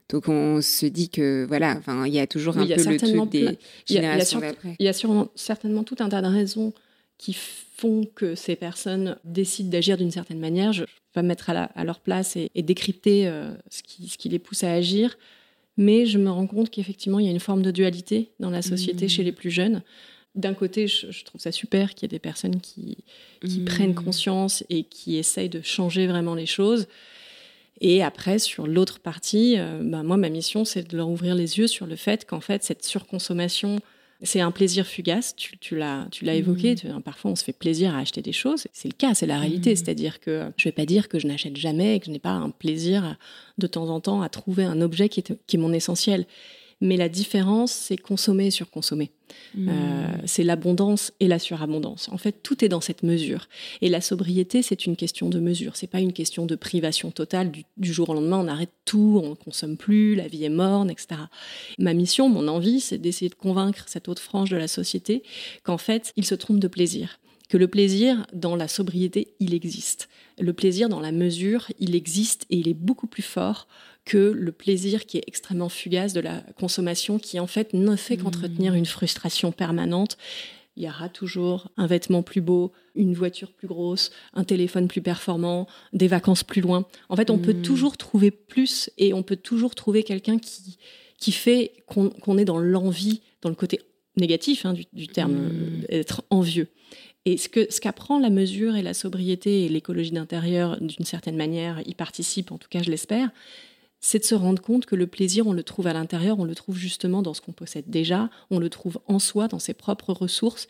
Donc 0.10 0.28
on 0.28 0.62
se 0.62 0.88
dit 0.88 1.10
que 1.10 1.46
voilà, 1.48 1.76
enfin 1.78 2.06
il 2.08 2.14
y 2.14 2.20
a 2.20 2.26
toujours 2.26 2.58
un 2.58 2.66
peu 2.66 2.84
le 2.84 2.98
truc 2.98 3.30
des 3.30 3.58
générations 3.86 4.40
d'après. 4.40 4.76
Il 4.80 4.86
y 4.86 4.90
a 4.90 4.94
sûrement, 4.94 5.30
certainement 5.36 5.84
tout 5.84 5.98
un 6.00 6.10
tas 6.10 6.22
de 6.22 6.28
raisons 6.28 6.74
qui 7.18 7.34
font 7.34 8.06
que 8.16 8.34
ces 8.34 8.56
personnes 8.56 9.18
décident 9.24 9.70
d'agir 9.70 9.98
d'une 9.98 10.12
certaine 10.12 10.40
manière. 10.40 10.74
Je 10.74 10.84
vais 11.16 11.22
me 11.22 11.28
mettre 11.28 11.50
à, 11.50 11.84
leur 11.84 12.00
place 12.00 12.36
et, 12.36 12.50
décrypter 12.56 13.28
euh, 13.28 13.52
ce, 13.70 13.84
qui, 13.84 14.08
ce, 14.08 14.18
qui, 14.18 14.30
les 14.30 14.40
pousse 14.40 14.64
à 14.64 14.72
agir. 14.72 15.18
Mais 15.78 16.06
je 16.06 16.18
me 16.18 16.30
rends 16.30 16.48
compte 16.48 16.70
qu'effectivement, 16.70 17.20
il 17.20 17.26
y 17.26 17.30
a 17.30 17.32
une 17.32 17.40
forme 17.40 17.62
de 17.62 17.72
dualité 17.72 18.32
dans 18.40 18.50
la 18.50 18.62
société 18.62 19.06
mmh. 19.06 19.10
chez 19.10 19.24
les 19.24 19.32
plus 19.32 19.50
jeunes. 19.50 19.82
D'un 20.36 20.54
côté, 20.54 20.88
je, 20.88 21.24
trouve 21.24 21.40
ça 21.40 21.52
super 21.52 21.96
qu'il 21.96 22.04
y 22.04 22.06
ait 22.06 22.16
des 22.16 22.20
personnes 22.20 22.60
qui, 22.60 22.98
qui 23.42 23.62
mmh. 23.62 23.66
prennent 23.66 23.96
conscience 23.96 24.64
et 24.70 24.84
qui 24.84 25.18
essayent 25.18 25.50
de 25.50 25.62
changer 25.62 26.08
vraiment 26.08 26.36
les 26.36 26.46
choses. 26.46 26.88
Et 27.82 28.04
après, 28.04 28.40
sur 28.40 28.68
l'autre 28.68 29.00
partie, 29.00 29.56
euh, 29.58 29.82
bah, 29.84 30.04
moi, 30.04 30.18
ma 30.18 30.30
mission, 30.30 30.66
c'est 30.66 30.90
de 30.90 30.98
leur 30.98 31.10
ouvrir 31.10 31.36
les 31.36 31.58
yeux 31.60 31.68
sur 31.68 31.86
le 31.86 31.96
fait 31.96 32.26
qu'en 32.26 32.42
fait, 32.42 32.64
cette 32.64 32.84
surconsommation, 32.84 33.80
c'est 34.22 34.42
un 34.42 34.52
plaisir 34.52 34.86
fugace. 34.86 35.36
Tu, 35.36 35.58
tu 35.58 35.78
l'as, 35.78 36.08
tu 36.12 36.26
l'as 36.26 36.36
évoqué. 36.36 36.76
Mmh. 36.76 37.02
parfois, 37.02 37.32
on 37.32 37.36
se 37.36 37.44
fait 37.44 37.54
plaisir 37.54 37.96
à 37.96 38.00
acheter 38.00 38.22
des 38.22 38.34
choses. 38.34 38.68
C'est 38.74 38.90
le 38.90 38.96
cas, 38.96 39.14
c'est 39.14 39.26
la 39.26 39.40
réalité. 39.40 39.72
Mmh. 39.72 39.76
C'est-à-dire 39.78 40.20
que 40.20 40.52
je 40.58 40.66
vais 40.66 40.74
pas 40.74 40.86
dire 40.86 41.08
que 41.08 41.20
je 41.20 41.28
n'achète 41.28 41.56
jamais 41.56 41.96
et 41.96 42.00
que 42.00 42.08
je 42.08 42.12
n'ai 42.12 42.20
pas 42.20 42.32
un 42.32 42.50
plaisir 42.50 43.18
de 43.58 43.68
temps 43.68 43.90
en 43.90 44.02
temps 44.02 44.22
à 44.22 44.30
trouver 44.30 44.66
un 44.66 44.82
objet 44.82 45.08
qui 45.08 45.22
est, 45.22 45.34
qui 45.48 45.56
est 45.56 45.60
mon 45.60 45.72
essentiel. 45.72 46.26
Mais 46.82 46.96
la 46.96 47.10
différence, 47.10 47.72
c'est 47.72 47.98
consommer 47.98 48.48
et 48.48 48.52
surconsommer. 48.52 49.12
Mmh. 49.56 49.70
Euh, 49.70 50.08
c'est 50.26 50.44
l'abondance 50.44 51.12
et 51.20 51.28
la 51.28 51.38
surabondance. 51.38 52.10
En 52.10 52.18
fait, 52.18 52.42
tout 52.42 52.64
est 52.64 52.70
dans 52.70 52.82
cette 52.82 53.04
mesure. 53.04 53.48
Et 53.82 53.90
la 53.90 54.02
sobriété, 54.02 54.62
c'est 54.62 54.86
une 54.86 54.96
question 54.96 55.30
de 55.30 55.40
mesure. 55.40 55.76
C'est 55.76 55.88
pas 55.88 56.00
une 56.00 56.14
question 56.14 56.46
de 56.46 56.56
privation 56.56 57.12
totale. 57.12 57.52
Du, 57.52 57.94
jour 57.94 58.10
au 58.10 58.14
lendemain, 58.14 58.38
on 58.38 58.48
arrête 58.48 58.72
tout, 58.86 59.22
on 59.24 59.32
ne 59.32 59.36
consomme 59.36 59.78
plus, 59.78 60.16
la 60.16 60.28
vie 60.28 60.46
est 60.46 60.50
morne, 60.50 60.90
etc. 60.90 61.22
Ma 61.78 61.94
mission, 61.94 62.30
mon 62.30 62.48
envie, 62.48 62.80
c'est 62.80 62.98
d'essayer 62.98 63.30
de 63.30 63.36
convaincre 63.36 63.84
cette 63.88 64.08
autre 64.08 64.22
frange 64.22 64.50
de 64.50 64.58
la 64.58 64.68
société 64.68 65.24
qu'en 65.64 65.78
fait, 65.78 66.14
il 66.16 66.26
se 66.26 66.36
trompe 66.36 66.60
de 66.60 66.68
plaisir 66.68 67.20
que 67.50 67.58
le 67.58 67.68
plaisir 67.68 68.26
dans 68.32 68.56
la 68.56 68.68
sobriété, 68.68 69.34
il 69.40 69.54
existe. 69.54 70.08
Le 70.40 70.54
plaisir 70.54 70.88
dans 70.88 71.00
la 71.00 71.12
mesure, 71.12 71.68
il 71.80 71.96
existe 71.96 72.46
et 72.50 72.58
il 72.58 72.70
est 72.70 72.76
beaucoup 72.76 73.08
plus 73.08 73.24
fort 73.24 73.68
que 74.06 74.18
le 74.18 74.52
plaisir 74.52 75.06
qui 75.06 75.18
est 75.18 75.24
extrêmement 75.28 75.68
fugace 75.68 76.14
de 76.14 76.22
la 76.22 76.42
consommation, 76.58 77.20
qui 77.20 77.40
en 77.40 77.48
fait 77.48 77.74
ne 77.74 77.96
fait 77.96 78.18
qu'entretenir 78.18 78.74
mmh. 78.74 78.78
une 78.78 78.86
frustration 78.86 79.52
permanente. 79.52 80.18
Il 80.78 80.84
y 80.84 80.88
aura 80.88 81.10
toujours 81.10 81.70
un 81.76 81.88
vêtement 81.88 82.24
plus 82.24 82.40
beau, 82.40 82.72
une 82.96 83.14
voiture 83.14 83.52
plus 83.52 83.68
grosse, 83.68 84.12
un 84.34 84.44
téléphone 84.44 84.88
plus 84.88 85.02
performant, 85.02 85.68
des 85.92 86.08
vacances 86.08 86.44
plus 86.44 86.62
loin. 86.62 86.86
En 87.10 87.16
fait, 87.16 87.30
on 87.30 87.40
peut 87.40 87.54
mmh. 87.54 87.62
toujours 87.64 87.98
trouver 87.98 88.32
plus 88.32 88.90
et 88.98 89.14
on 89.14 89.24
peut 89.24 89.36
toujours 89.36 89.76
trouver 89.76 90.04
quelqu'un 90.04 90.38
qui, 90.38 90.78
qui 91.18 91.32
fait 91.32 91.74
qu'on 91.88 92.38
est 92.38 92.46
dans 92.46 92.60
l'envie, 92.60 93.22
dans 93.42 93.50
le 93.50 93.56
côté 93.56 93.82
négatif 94.18 94.66
hein, 94.66 94.74
du, 94.94 95.08
terme, 95.08 95.34
mmh. 95.34 95.86
être 95.90 96.24
envieux. 96.30 96.68
Et 97.26 97.38
ce 97.38 97.50
que 97.50 97.68
ce 97.70 97.82
qu'apprend 97.82 98.20
la 98.20 98.30
mesure 98.30 98.76
et 98.76 98.82
la 98.82 98.94
sobriété 98.94 99.66
et 99.66 99.70
l'écologie 99.70 100.12
d'intérieur, 100.12 100.80
d'une 100.80 101.06
certaine 101.06 101.36
manière, 101.36 101.82
y 101.86 101.94
participe, 101.94 102.52
en 102.52 102.58
tout 102.58 102.70
cas 102.70 102.82
je 102.82 102.90
l'espère, 102.90 103.30
c'est 104.00 104.20
de 104.20 104.24
se 104.24 104.36
rendre 104.36 104.62
compte 104.62 104.86
que 104.86 104.96
le 104.96 105.08
plaisir, 105.08 105.46
on 105.46 105.54
le 105.54 105.64
trouve 105.64 105.88
à 105.88 105.94
l'intérieur, 105.94 106.40
on 106.40 106.46
le 106.46 106.56
trouve 106.56 106.78
justement 106.78 107.22
dans 107.22 107.34
ce 107.34 107.42
qu'on 107.42 107.52
possède 107.52 107.86
déjà, 107.88 108.30
on 108.50 108.60
le 108.60 108.70
trouve 108.70 109.00
en 109.08 109.20
soi, 109.20 109.48
dans 109.48 109.60
ses 109.60 109.74
propres 109.74 110.14
ressources, 110.14 110.68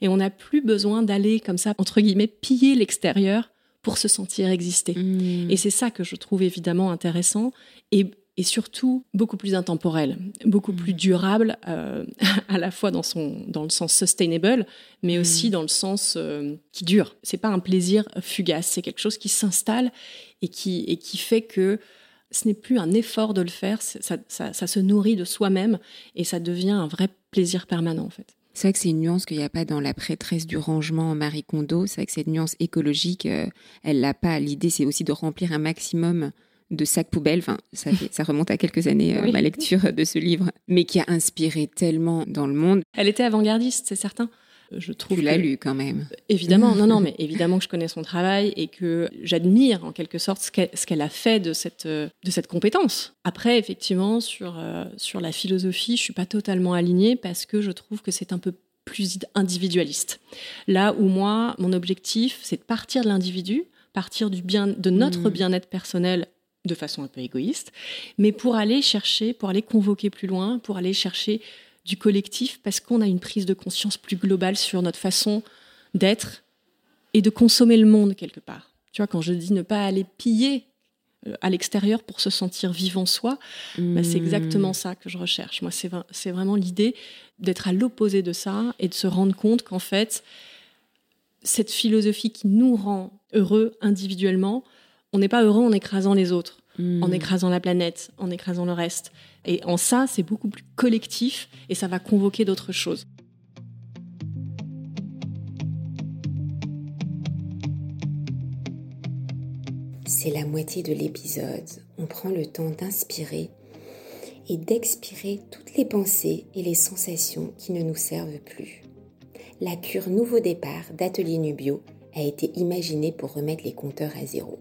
et 0.00 0.08
on 0.08 0.18
n'a 0.18 0.30
plus 0.30 0.60
besoin 0.60 1.02
d'aller 1.02 1.40
comme 1.40 1.58
ça, 1.58 1.74
entre 1.78 2.00
guillemets, 2.00 2.28
piller 2.28 2.76
l'extérieur 2.76 3.50
pour 3.82 3.98
se 3.98 4.06
sentir 4.06 4.48
exister. 4.48 4.94
Mmh. 4.94 5.50
Et 5.50 5.56
c'est 5.56 5.70
ça 5.70 5.90
que 5.90 6.04
je 6.04 6.14
trouve 6.16 6.42
évidemment 6.42 6.90
intéressant 6.90 7.52
et, 7.90 8.10
surtout 8.42 9.04
beaucoup 9.14 9.36
plus 9.36 9.54
intemporel, 9.54 10.16
beaucoup 10.44 10.72
plus 10.72 10.92
mmh. 10.92 10.96
durable, 10.96 11.56
euh, 11.66 12.04
à 12.48 12.58
la 12.58 12.70
fois 12.70 12.90
dans, 12.90 13.02
son, 13.02 13.44
dans 13.48 13.64
le 13.64 13.70
sens 13.70 13.94
sustainable, 13.94 14.66
mais 15.02 15.18
mmh. 15.18 15.20
aussi 15.20 15.50
dans 15.50 15.62
le 15.62 15.68
sens 15.68 16.14
euh, 16.16 16.54
qui 16.72 16.84
dure. 16.84 17.16
C'est 17.22 17.38
pas 17.38 17.48
un 17.48 17.58
plaisir 17.58 18.08
fugace, 18.20 18.66
c'est 18.66 18.82
quelque 18.82 19.00
chose 19.00 19.18
qui 19.18 19.28
s'installe 19.28 19.92
et 20.40 20.48
qui, 20.48 20.84
et 20.86 20.96
qui 20.98 21.18
fait 21.18 21.42
que 21.42 21.80
ce 22.30 22.46
n'est 22.46 22.54
plus 22.54 22.78
un 22.78 22.92
effort 22.92 23.34
de 23.34 23.40
le 23.40 23.48
faire, 23.48 23.80
ça, 23.82 24.52
se 24.52 24.80
nourrit 24.80 25.16
de 25.16 25.24
soi-même 25.24 25.78
et 26.14 26.24
ça 26.24 26.40
devient 26.40 26.70
un 26.70 26.86
vrai 26.86 27.08
plaisir 27.30 27.66
permanent 27.66 28.04
en 28.04 28.10
fait. 28.10 28.36
C'est 28.54 28.68
vrai 28.68 28.72
que 28.72 28.78
c'est 28.80 28.90
une 28.90 29.00
nuance 29.00 29.24
qu'il 29.24 29.38
n'y 29.38 29.44
a 29.44 29.48
pas 29.48 29.64
dans 29.64 29.80
la 29.80 29.94
prêtresse 29.94 30.46
du 30.46 30.56
rangement 30.56 31.14
Marie 31.14 31.44
Kondo. 31.44 31.86
C'est 31.86 31.96
vrai 31.96 32.06
que 32.06 32.12
cette 32.12 32.26
nuance 32.26 32.56
écologique, 32.58 33.24
euh, 33.26 33.46
elle 33.84 34.00
l'a 34.00 34.14
pas. 34.14 34.40
L'idée, 34.40 34.68
c'est 34.68 34.84
aussi 34.84 35.04
de 35.04 35.12
remplir 35.12 35.52
un 35.52 35.58
maximum 35.58 36.32
de 36.70 36.84
sacs 36.84 37.10
poubelles. 37.10 37.40
Enfin, 37.40 37.58
ça, 37.72 37.90
ça 38.10 38.24
remonte 38.24 38.50
à 38.50 38.56
quelques 38.56 38.86
années, 38.86 39.16
euh, 39.16 39.32
ma 39.32 39.40
lecture 39.40 39.92
de 39.92 40.04
ce 40.04 40.18
livre, 40.18 40.50
mais 40.66 40.84
qui 40.84 41.00
a 41.00 41.04
inspiré 41.08 41.66
tellement 41.66 42.24
dans 42.26 42.46
le 42.46 42.54
monde. 42.54 42.82
Elle 42.96 43.08
était 43.08 43.24
avant-gardiste, 43.24 43.86
c'est 43.88 43.96
certain. 43.96 44.30
Je 44.70 44.92
trouve 44.92 45.18
tu 45.18 45.24
l'as 45.24 45.38
lu 45.38 45.56
quand 45.56 45.74
même. 45.74 46.06
Évidemment, 46.28 46.74
non, 46.76 46.86
non, 46.86 47.00
mais 47.00 47.14
évidemment 47.18 47.58
que 47.58 47.64
je 47.64 47.68
connais 47.68 47.88
son 47.88 48.02
travail 48.02 48.52
et 48.56 48.68
que 48.68 49.08
j'admire 49.22 49.84
en 49.84 49.92
quelque 49.92 50.18
sorte 50.18 50.42
ce 50.42 50.86
qu'elle 50.86 51.00
a 51.00 51.08
fait 51.08 51.40
de 51.40 51.52
cette, 51.52 51.86
de 51.86 52.10
cette 52.30 52.46
compétence. 52.46 53.14
Après, 53.24 53.58
effectivement, 53.58 54.20
sur, 54.20 54.58
euh, 54.58 54.84
sur 54.96 55.20
la 55.20 55.32
philosophie, 55.32 55.96
je 55.96 56.02
suis 56.02 56.12
pas 56.12 56.26
totalement 56.26 56.74
alignée 56.74 57.16
parce 57.16 57.46
que 57.46 57.62
je 57.62 57.70
trouve 57.70 58.02
que 58.02 58.10
c'est 58.10 58.32
un 58.32 58.38
peu 58.38 58.52
plus 58.84 59.18
individualiste. 59.34 60.20
Là 60.66 60.94
où 60.98 61.06
moi, 61.06 61.54
mon 61.58 61.72
objectif, 61.72 62.38
c'est 62.42 62.56
de 62.56 62.64
partir 62.64 63.02
de 63.02 63.08
l'individu, 63.08 63.64
partir 63.92 64.30
du 64.30 64.42
bien, 64.42 64.66
de 64.66 64.90
notre 64.90 65.28
hmm. 65.28 65.32
bien-être 65.32 65.68
personnel 65.68 66.26
de 66.68 66.74
façon 66.74 67.02
un 67.02 67.08
peu 67.08 67.20
égoïste, 67.20 67.72
mais 68.18 68.32
pour 68.32 68.54
aller 68.54 68.82
chercher, 68.82 69.32
pour 69.32 69.48
aller 69.48 69.62
convoquer 69.62 70.10
plus 70.10 70.28
loin, 70.28 70.58
pour 70.58 70.76
aller 70.76 70.92
chercher 70.92 71.40
du 71.84 71.96
collectif 71.96 72.60
parce 72.62 72.80
qu'on 72.80 73.00
a 73.00 73.06
une 73.06 73.18
prise 73.18 73.46
de 73.46 73.54
conscience 73.54 73.96
plus 73.96 74.16
globale 74.16 74.56
sur 74.56 74.82
notre 74.82 74.98
façon 74.98 75.42
d'être 75.94 76.44
et 77.14 77.22
de 77.22 77.30
consommer 77.30 77.76
le 77.76 77.86
monde 77.86 78.14
quelque 78.14 78.40
part. 78.40 78.70
Tu 78.92 79.00
vois, 79.00 79.06
quand 79.06 79.22
je 79.22 79.32
dis 79.32 79.52
ne 79.52 79.62
pas 79.62 79.84
aller 79.84 80.04
piller 80.18 80.66
euh, 81.26 81.34
à 81.40 81.50
l'extérieur 81.50 82.02
pour 82.02 82.20
se 82.20 82.30
sentir 82.30 82.72
vivant 82.72 83.06
soi, 83.06 83.38
bah, 83.78 84.04
c'est 84.04 84.18
exactement 84.18 84.72
ça 84.72 84.94
que 84.94 85.08
je 85.08 85.18
recherche. 85.18 85.62
Moi, 85.62 85.70
c'est 85.72 86.30
vraiment 86.30 86.56
l'idée 86.56 86.94
d'être 87.38 87.68
à 87.68 87.72
l'opposé 87.72 88.22
de 88.22 88.32
ça 88.32 88.74
et 88.78 88.88
de 88.88 88.94
se 88.94 89.06
rendre 89.06 89.34
compte 89.34 89.62
qu'en 89.62 89.78
fait, 89.78 90.22
cette 91.42 91.70
philosophie 91.70 92.30
qui 92.30 92.46
nous 92.46 92.76
rend 92.76 93.18
heureux 93.32 93.76
individuellement, 93.80 94.64
on 95.12 95.18
n'est 95.18 95.28
pas 95.28 95.42
heureux 95.42 95.64
en 95.64 95.72
écrasant 95.72 96.14
les 96.14 96.32
autres, 96.32 96.58
en 96.78 97.08
hmm. 97.08 97.14
écrasant 97.14 97.48
la 97.48 97.60
planète, 97.60 98.10
en 98.18 98.30
écrasant 98.30 98.64
le 98.64 98.72
reste. 98.72 99.12
Et 99.44 99.64
en 99.64 99.76
ça, 99.76 100.06
c'est 100.06 100.22
beaucoup 100.22 100.48
plus 100.48 100.64
collectif 100.76 101.48
et 101.68 101.74
ça 101.74 101.88
va 101.88 101.98
convoquer 101.98 102.44
d'autres 102.44 102.72
choses. 102.72 103.06
C'est 110.06 110.30
la 110.30 110.44
moitié 110.44 110.82
de 110.82 110.92
l'épisode. 110.92 111.68
On 111.98 112.06
prend 112.06 112.30
le 112.30 112.46
temps 112.46 112.70
d'inspirer 112.70 113.50
et 114.48 114.56
d'expirer 114.56 115.40
toutes 115.50 115.76
les 115.76 115.84
pensées 115.84 116.46
et 116.54 116.62
les 116.62 116.74
sensations 116.74 117.52
qui 117.58 117.72
ne 117.72 117.82
nous 117.82 117.94
servent 117.94 118.40
plus. 118.40 118.82
La 119.60 119.76
cure 119.76 120.08
Nouveau 120.08 120.40
Départ 120.40 120.84
d'Atelier 120.96 121.38
Nubio 121.38 121.82
a 122.14 122.22
été 122.22 122.50
imaginée 122.58 123.12
pour 123.12 123.34
remettre 123.34 123.64
les 123.64 123.74
compteurs 123.74 124.12
à 124.16 124.24
zéro. 124.24 124.60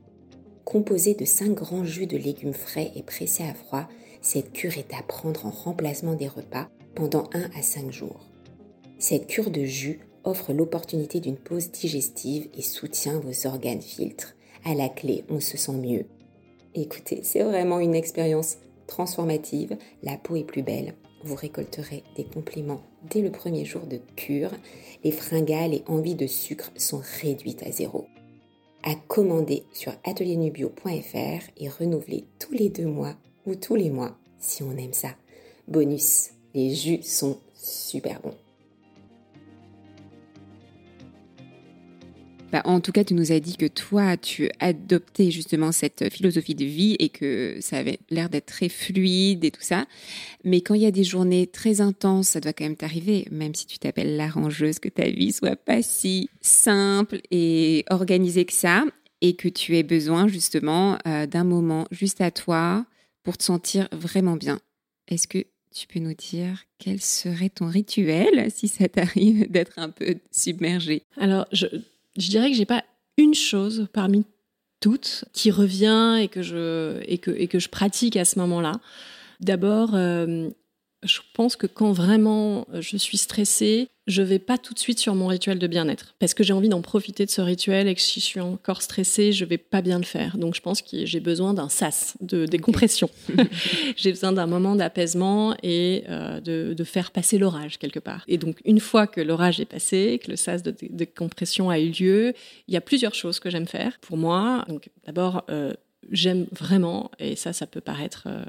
Composée 0.68 1.14
de 1.14 1.24
5 1.24 1.54
grands 1.54 1.86
jus 1.86 2.08
de 2.08 2.18
légumes 2.18 2.52
frais 2.54 2.92
et 2.94 3.02
pressés 3.02 3.46
à 3.46 3.54
froid, 3.54 3.88
cette 4.22 4.52
cure 4.52 4.78
est 4.78 4.94
à 4.94 5.02
prendre 5.02 5.46
en 5.46 5.50
remplacement 5.50 6.14
des 6.14 6.28
repas 6.28 6.68
pendant 6.94 7.30
1 7.32 7.52
à 7.58 7.62
5 7.62 7.90
jours. 7.90 8.28
Cette 9.00 9.28
cure 9.28 9.50
de 9.50 9.64
jus 9.64 10.02
offre 10.26 10.52
l'opportunité 10.52 11.22
d'une 11.22 11.38
pause 11.38 11.72
digestive 11.72 12.50
et 12.54 12.62
soutient 12.62 13.18
vos 13.18 13.48
organes 13.48 13.82
filtres. 13.82 14.36
À 14.66 14.76
la 14.76 14.90
clé, 14.90 15.24
on 15.30 15.40
se 15.40 15.56
sent 15.56 15.72
mieux. 15.72 16.06
Écoutez, 16.76 17.22
c'est 17.24 17.44
vraiment 17.44 17.80
une 17.80 17.96
expérience 17.96 18.58
transformative. 18.88 19.78
La 20.04 20.18
peau 20.18 20.36
est 20.36 20.44
plus 20.44 20.64
belle. 20.64 20.96
Vous 21.24 21.36
récolterez 21.36 22.04
des 22.18 22.26
compliments 22.26 22.82
dès 23.10 23.22
le 23.22 23.32
premier 23.32 23.64
jour 23.64 23.84
de 23.88 24.02
cure. 24.18 24.52
Les 25.06 25.12
fringales 25.12 25.74
et 25.74 25.86
envies 25.88 26.16
de 26.16 26.28
sucre 26.28 26.72
sont 26.76 27.02
réduites 27.22 27.64
à 27.64 27.72
zéro. 27.72 28.08
À 28.84 28.96
commander 29.08 29.64
sur 29.74 29.94
atelierNubio.fr 30.06 31.50
et 31.58 31.70
renouveler 31.70 32.26
tous 32.40 32.54
les 32.54 32.70
deux 32.70 32.86
mois 32.86 33.16
ou 33.46 33.56
tous 33.56 33.76
les 33.76 33.90
mois 33.90 34.16
si 34.40 34.64
on 34.64 34.78
aime 34.78 34.94
ça. 34.94 35.10
Bonus, 35.68 36.32
les 36.54 36.74
jus 36.74 37.04
sont 37.04 37.38
super 37.54 38.22
bons. 38.22 38.36
Bah, 42.52 42.62
en 42.64 42.80
tout 42.80 42.94
cas, 42.94 43.04
tu 43.04 43.14
nous 43.14 43.34
as 43.34 43.42
dit 43.42 43.58
que 43.58 43.66
toi, 43.66 44.16
tu 44.16 44.50
adoptais 44.60 45.32
justement 45.32 45.74
cette 45.74 46.12
philosophie 46.14 46.56
de 46.56 46.64
vie 46.64 46.96
et 47.00 47.10
que 47.10 47.58
ça 47.60 47.78
avait 47.78 48.00
l'air 48.10 48.30
d'être 48.30 48.46
très 48.46 48.70
fluide 48.70 49.44
et 49.44 49.52
tout 49.52 49.62
ça. 49.62 49.86
Mais 50.46 50.62
quand 50.62 50.74
il 50.74 50.82
y 50.82 50.86
a 50.86 50.92
des 50.92 51.04
journées 51.04 51.48
très 51.48 51.82
intenses, 51.82 52.30
ça 52.30 52.40
doit 52.40 52.54
quand 52.54 52.64
même 52.64 52.78
t'arriver, 52.78 53.28
même 53.32 53.54
si 53.54 53.66
tu 53.66 53.80
t'appelles 53.80 54.16
l'arrangeuse, 54.16 54.80
que 54.80 54.88
ta 54.88 55.10
vie 55.10 55.34
soit 55.34 55.58
pas 55.58 55.82
si 55.82 56.30
simple 56.40 57.20
et 57.32 57.84
organisée 57.90 58.46
que 58.46 58.54
ça 58.54 58.86
et 59.20 59.36
que 59.36 59.50
tu 59.50 59.76
aies 59.78 59.84
besoin 59.84 60.28
justement 60.28 60.98
euh, 61.06 61.26
d'un 61.26 61.44
moment 61.44 61.86
juste 61.92 62.22
à 62.22 62.32
toi 62.32 62.86
pour 63.24 63.38
te 63.38 63.44
sentir 63.44 63.90
vraiment 63.92 64.38
bien. 64.38 64.60
Est-ce 65.10 65.28
que 65.28 65.46
tu 65.74 65.86
peux 65.88 66.00
nous 66.00 66.14
dire 66.14 66.64
quel 66.80 67.02
serait 67.02 67.50
ton 67.50 67.68
rituel 67.68 68.50
si 68.52 68.68
ça 68.68 68.88
t'arrive 68.88 69.52
d'être 69.52 69.78
un 69.78 69.90
peu 69.90 70.16
submergé 70.32 71.04
Alors, 71.18 71.46
je, 71.52 71.68
je 72.18 72.30
dirais 72.30 72.50
que 72.50 72.58
j'ai 72.58 72.66
pas 72.66 72.84
une 73.18 73.34
chose 73.34 73.88
parmi 73.94 74.26
toutes 74.80 75.26
qui 75.34 75.52
revient 75.52 76.18
et 76.20 76.28
que 76.28 76.42
je, 76.42 77.68
pratique 77.68 78.16
à 78.16 78.26
ce 78.26 78.40
moment-là. 78.40 78.74
D'abord, 79.40 79.92
euh, 79.94 80.50
je 81.04 81.20
pense 81.34 81.56
que 81.56 81.68
quand 81.68 81.92
vraiment 81.92 82.68
je 82.74 82.98
suis 82.98 83.18
stressée, 83.18 83.90
je 84.08 84.22
vais 84.22 84.40
pas 84.40 84.58
tout 84.58 84.74
de 84.74 84.80
suite 84.80 85.00
sur 85.00 85.14
mon 85.14 85.28
rituel 85.28 85.60
de 85.60 85.68
bien-être 85.68 86.16
parce 86.18 86.34
que 86.34 86.44
j'ai 86.44 86.54
envie 86.54 86.70
d'en 86.70 86.82
profiter 86.82 87.26
de 87.26 87.30
ce 87.30 87.42
rituel 87.42 87.88
et 87.88 87.94
que 87.94 88.02
si 88.02 88.20
je 88.20 88.26
suis 88.26 88.40
encore 88.40 88.82
stressée, 88.82 89.32
je 89.32 89.46
vais 89.46 89.58
pas 89.58 89.82
bien 89.82 90.00
le 90.00 90.06
faire. 90.06 90.38
Donc 90.38 90.56
je 90.56 90.62
pense 90.62 90.82
que 90.82 91.06
j'ai 91.06 91.20
besoin 91.20 91.54
d'un 91.54 91.70
sas, 91.70 92.16
de 92.22 92.46
décompression. 92.46 93.10
j'ai 93.96 94.12
besoin 94.12 94.32
d'un 94.32 94.48
moment 94.48 94.76
d'apaisement 94.76 95.56
et 95.62 96.04
euh, 96.10 96.40
de, 96.40 96.84
faire 96.84 97.12
passer 97.12 97.38
l'orage 97.38 97.78
quelque 97.78 98.00
part. 98.00 98.24
Et 98.28 98.38
donc 98.38 98.62
une 98.66 98.80
fois 98.80 99.08
que 99.08 99.22
l'orage 99.22 99.60
est 99.60 99.66
passé, 99.66 100.20
que 100.24 100.32
le 100.32 100.38
sas 100.38 100.64
de 100.64 100.74
décompression 100.90 101.70
a 101.70 101.80
eu 101.80 101.92
lieu, 101.92 102.34
il 102.68 102.74
y 102.74 102.78
a 102.78 102.82
plusieurs 102.82 103.14
choses 103.14 103.40
que 103.40 103.50
j'aime 103.50 103.68
faire 103.68 104.00
pour 104.00 104.18
moi. 104.18 104.64
Donc 104.70 104.90
d'abord, 105.06 105.44
euh, 105.50 105.74
j'aime 106.12 106.48
vraiment, 106.52 107.12
et 107.20 107.36
ça, 107.36 107.52
ça 107.52 107.68
peut 107.68 107.82
paraître 107.82 108.24
euh, 108.28 108.44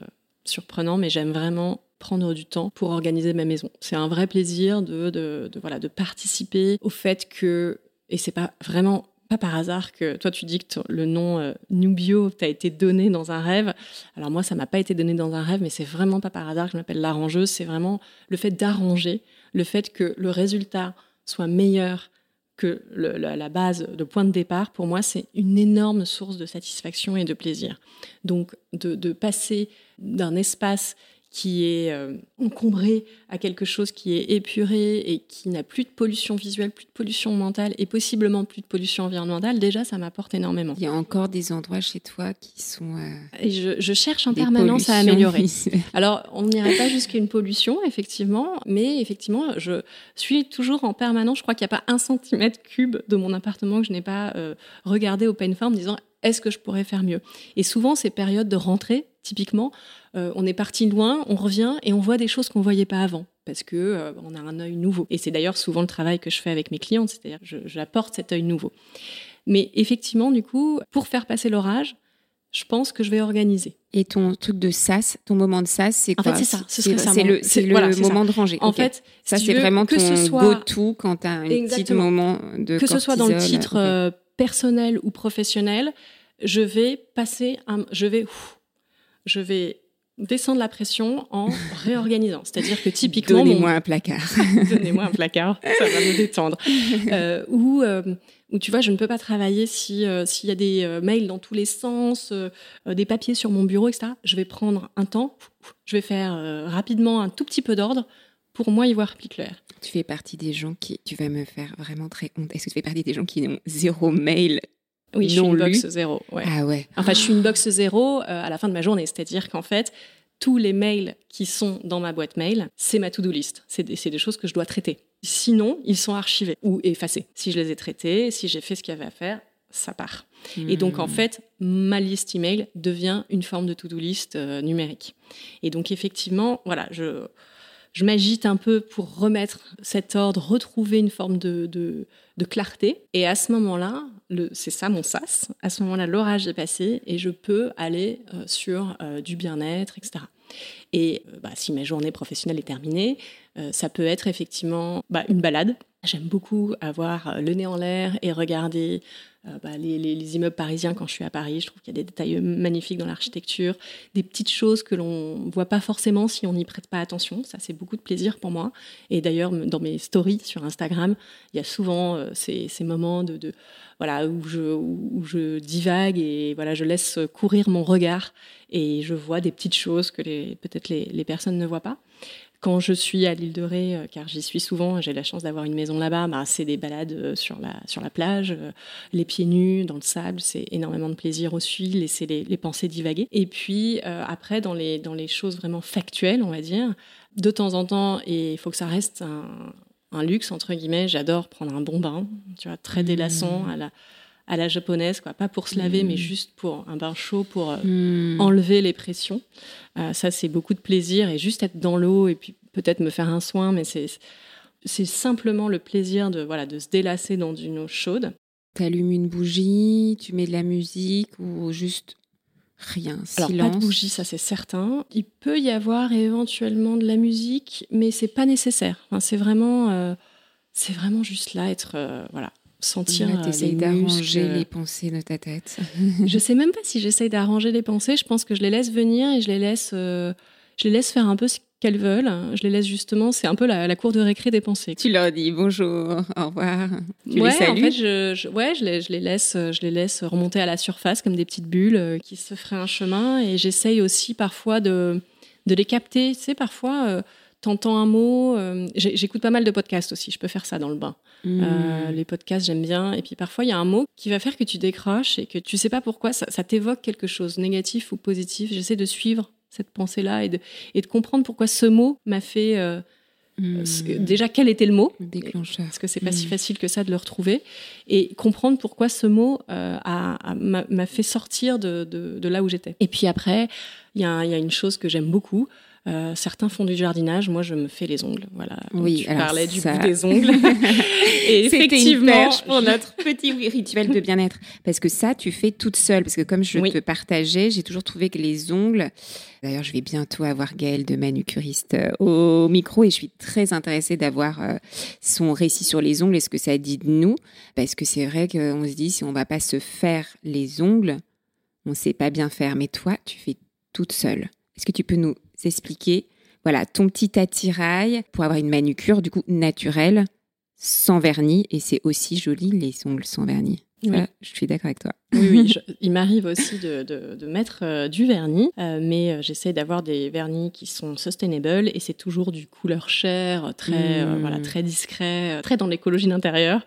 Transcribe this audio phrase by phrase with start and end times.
[0.45, 3.71] surprenant, mais j'aime vraiment prendre du temps pour organiser ma maison.
[3.81, 8.53] C'est un vrai plaisir de, de, voilà, de participer au fait que, et c'est pas
[8.65, 12.71] vraiment pas par hasard que toi tu dis que le nom euh, Nubio t'a été
[12.71, 13.75] donné dans un rêve.
[14.17, 16.49] Alors moi ça m'a pas été donné dans un rêve, mais c'est vraiment pas par
[16.49, 17.51] hasard que je m'appelle l'arrangeuse.
[17.51, 20.95] C'est vraiment le fait d'arranger, le fait que le résultat
[21.27, 22.11] soit meilleur
[22.59, 27.17] que la, base de point de départ, pour moi, c'est une énorme source de satisfaction
[27.17, 27.81] et de plaisir.
[28.25, 30.97] Donc, de, de passer d'un espace
[31.31, 35.89] qui est euh, encombré à quelque chose qui est épuré et qui n'a plus de
[35.89, 40.33] pollution visuelle, plus de pollution mentale et possiblement plus de pollution environnementale, déjà ça m'apporte
[40.33, 40.75] énormément.
[40.79, 42.97] Il y a encore des endroits chez toi qui sont...
[42.97, 45.45] Euh, et je, cherche en permanence à améliorer.
[45.93, 49.83] Alors on n'irait pas jusqu'à une pollution, effectivement, mais effectivement je
[50.15, 53.35] suis toujours en permanence, je crois qu'il n'y a pas un centimètre cube de mon
[53.35, 56.59] appartement que je n'ai pas euh, regardé au peine forme en disant est-ce que je
[56.59, 57.21] pourrais faire mieux?
[57.57, 59.73] Et souvent, ces périodes de rentrée, typiquement,
[60.17, 63.03] euh, on est parti loin, on revient et on voit des choses qu'on voyait pas
[63.03, 65.07] avant parce que euh, on a un œil nouveau.
[65.11, 68.33] Et c'est d'ailleurs souvent le travail que je fais avec mes clients, c'est-à-dire j'apporte cet
[68.33, 68.73] œil nouveau.
[69.47, 71.97] Mais effectivement, du coup, pour faire passer l'orage,
[72.51, 73.77] je pense que je vais organiser.
[73.93, 76.65] Et ton truc de sas, ton moment de sas, c'est quoi En fait, c'est ça.
[76.69, 78.59] C'est le, c'est le moment de ranger.
[78.61, 79.97] En fait, ça c'est vraiment ton
[80.29, 84.11] go-to quand tu as un petit moment de Que ce soit dans le titre euh,
[84.37, 85.93] personnel ou professionnel,
[86.43, 88.27] je vais passer un, je vais,
[89.29, 89.83] je vais
[90.19, 91.49] descendre la pression en
[91.85, 92.43] réorganisant.
[92.45, 93.39] C'est-à-dire que typiquement...
[93.39, 94.29] Donnez-moi un placard.
[94.71, 96.57] Donnez-moi un placard, ça va me détendre.
[97.13, 98.03] Euh, ou, euh,
[98.51, 101.27] ou tu vois, je ne peux pas travailler si euh, s'il y a des mails
[101.27, 102.33] dans tous les sens,
[102.87, 104.13] des papiers sur mon bureau, etc.
[104.25, 105.37] Je vais prendre un temps,
[105.85, 106.35] je vais faire
[106.67, 108.07] rapidement un tout petit peu d'ordre
[108.53, 109.63] pour moi y voir plus clair.
[109.81, 111.01] Tu fais partie des gens qui...
[111.05, 112.55] Tu vas me faire vraiment très honte.
[112.55, 114.61] Est-ce que tu fais partie des gens qui n'ont zéro mail
[115.15, 116.21] oui, je suis une box zéro.
[116.31, 116.45] Ouais.
[116.47, 116.89] Ah ouais.
[116.97, 119.07] Enfin, je suis une box zéro à la fin de ma journée.
[119.07, 119.93] C'est-à-dire qu'en fait,
[120.41, 123.65] tous les mails qui sont dans ma boîte mail, c'est ma to-do list.
[123.67, 124.99] C'est des, choses que je dois traiter.
[125.23, 127.27] Sinon, ils sont archivés ou effacés.
[127.35, 129.41] Si je les ai traités, si j'ai fait ce qu'il y avait à faire,
[129.71, 130.27] ça part.
[130.57, 131.11] Et donc, en hmm.
[131.11, 135.15] fait, ma liste email devient une forme de to-do list euh, numérique.
[135.63, 137.27] Et donc, effectivement, voilà, je,
[137.93, 142.07] je m'agite un peu pour remettre cet ordre, retrouver une forme de,
[142.49, 143.03] clarté.
[143.13, 144.05] Et à ce moment-là,
[144.53, 148.45] c'est ça mon sas, à ce moment-là, l'orage est passé et je peux aller euh,
[148.47, 150.25] sur euh, du bien-être, etc.
[150.93, 153.19] Et euh, bah, si ma journée professionnelle est terminée,
[153.73, 155.75] ça peut être effectivement bah, une balade.
[156.09, 159.03] J'aime beaucoup avoir le nez en l'air et regarder
[159.47, 161.61] euh, bah, les, immeubles parisiens quand je suis à Paris.
[161.61, 163.75] Je trouve qu'il y a des détails magnifiques dans l'architecture,
[164.15, 167.45] des petites choses que l'on ne voit pas forcément si on n'y prête pas attention.
[167.45, 168.73] Ça, c'est beaucoup de plaisir pour moi.
[169.11, 171.15] Et d'ailleurs, dans mes stories sur Instagram,
[171.53, 173.53] il y a souvent euh, ces, moments de,
[173.99, 178.33] voilà, où, je, divague et voilà, je laisse courir mon regard
[178.71, 181.99] et je vois des petites choses que peut-être les personnes ne voient pas.
[182.61, 185.45] Quand je suis à l'île de Ré, euh, car j'y suis souvent, j'ai la chance
[185.45, 188.73] d'avoir une maison là-bas, bah, c'est des balades euh, sur la, sur la plage, euh,
[189.13, 192.89] les pieds nus, dans le sable, c'est énormément de plaisir aussi, laisser les, les pensées
[192.89, 193.29] divaguer.
[193.31, 196.95] Et puis après, dans les, dans les choses vraiment factuelles, on va dire,
[197.37, 201.49] de temps en temps, et il faut que ça reste un, luxe, entre guillemets, j'adore
[201.49, 202.27] prendre un bon bain,
[202.59, 203.71] tu vois, très délassant mmh.
[203.71, 203.91] à la
[204.49, 205.35] à la japonaise, quoi.
[205.35, 206.17] Pas pour se laver, mais mmh.
[206.17, 208.41] juste pour un bain chaud, pour mmh.
[208.41, 209.43] enlever les pressions.
[209.99, 213.11] Euh, ça, c'est beaucoup de plaisir et juste être dans l'eau et puis peut-être me
[213.11, 214.07] faire un soin, mais c'est
[214.85, 218.33] c'est simplement le plaisir de voilà de se délasser dans une eau chaude.
[218.77, 222.17] Tu allumes une bougie, tu mets de la musique ou juste
[222.79, 223.51] rien, silence.
[223.51, 225.05] Alors pas de bougie, ça c'est certain.
[225.11, 228.97] Il peut y avoir éventuellement de la musique, mais c'est pas nécessaire.
[229.11, 230.15] Enfin, c'est vraiment euh,
[230.73, 235.39] c'est vraiment juste là être euh, voilà sentir tu essayes d'arranger les pensées de ta
[235.39, 235.79] tête.
[236.27, 238.17] je sais même pas si j'essaye d'arranger les pensées.
[238.17, 240.33] Je pense que je les laisse venir et je les laisse, euh,
[240.77, 242.31] je les laisse faire un peu ce qu'elles veulent.
[242.55, 244.95] Je les laisse justement, c'est un peu la, cour de récré des pensées.
[244.95, 246.89] Tu leur dis bonjour, au revoir.
[247.31, 247.73] Tu ouais, les salues.
[247.73, 250.77] en fait, je, ouais, je les, je les, laisse, je les laisse remonter à la
[250.77, 253.41] surface comme des petites bulles euh, qui se feraient un chemin.
[253.41, 255.21] Et j'essaye aussi parfois de,
[255.67, 256.33] de les capter.
[256.35, 257.07] Tu sais, parfois.
[257.09, 257.23] Euh,
[257.61, 258.57] t'entends un mot.
[258.95, 261.17] J'écoute pas mal de podcasts aussi, je peux faire ça dans le bain.
[261.47, 262.15] Euh, hmm.
[262.15, 263.13] les podcasts, j'aime bien.
[263.13, 265.47] Et puis parfois, il y a un mot qui va faire que tu décroches et
[265.47, 268.73] que tu sais pas pourquoi, ça, t'évoque quelque chose, négatif ou positif.
[268.73, 270.59] J'essaie de suivre cette pensée-là et de,
[270.95, 272.79] et de comprendre pourquoi ce mot m'a fait.
[272.79, 273.01] Euh,
[273.59, 273.85] hmm.
[274.19, 275.13] Déjà, quel était le mot?
[275.21, 275.87] Déclencheur.
[275.87, 276.51] Parce que c'est pas si hmm.
[276.51, 277.63] facile que ça de le retrouver.
[278.09, 279.99] Et comprendre pourquoi ce mot euh,
[280.57, 282.97] m'a fait sortir de, de, là où j'étais.
[283.01, 283.69] Et puis après,
[284.15, 285.69] il y, y, a une chose que j'aime beaucoup.
[286.09, 288.47] Euh, certains font du jardinage, moi je me fais les ongles.
[288.55, 288.79] Voilà.
[288.95, 290.51] Oui, tu parlais du bout des ongles.
[291.47, 296.23] et effectivement, pour notre petit rituel de bien-être, parce que ça tu fais toute seule,
[296.23, 299.11] parce que comme je te partageais, j'ai toujours trouvé que les ongles.
[299.63, 303.73] D'ailleurs, je vais bientôt avoir Gaëlle de manucuriste euh, au micro et je suis très
[303.73, 304.77] intéressée d'avoir euh,
[305.21, 307.35] son récit sur les ongles et ce que ça dit de nous,
[307.75, 311.19] parce que c'est vrai qu'on se dit si on va pas se faire les ongles,
[311.85, 312.77] on sait pas bien faire.
[312.77, 313.57] Mais toi, tu fais
[313.93, 314.49] toute seule.
[314.77, 315.35] Est-ce que tu peux nous
[315.67, 316.29] expliquer
[316.65, 320.25] voilà ton petit attirail pour avoir une manucure du coup naturelle
[320.79, 323.85] sans vernis et c'est aussi joli les ongles sans vernis.
[324.03, 325.13] je suis d'accord avec toi.
[325.35, 329.73] Oui, oui il m'arrive aussi de, de, mettre euh, du vernis, euh, mais euh, j'essaie
[329.73, 334.63] d'avoir des vernis qui sont sustainable et c'est toujours du couleur chair, très, voilà, mmh.
[334.63, 336.83] très discret, très dans l'écologie d'intérieur,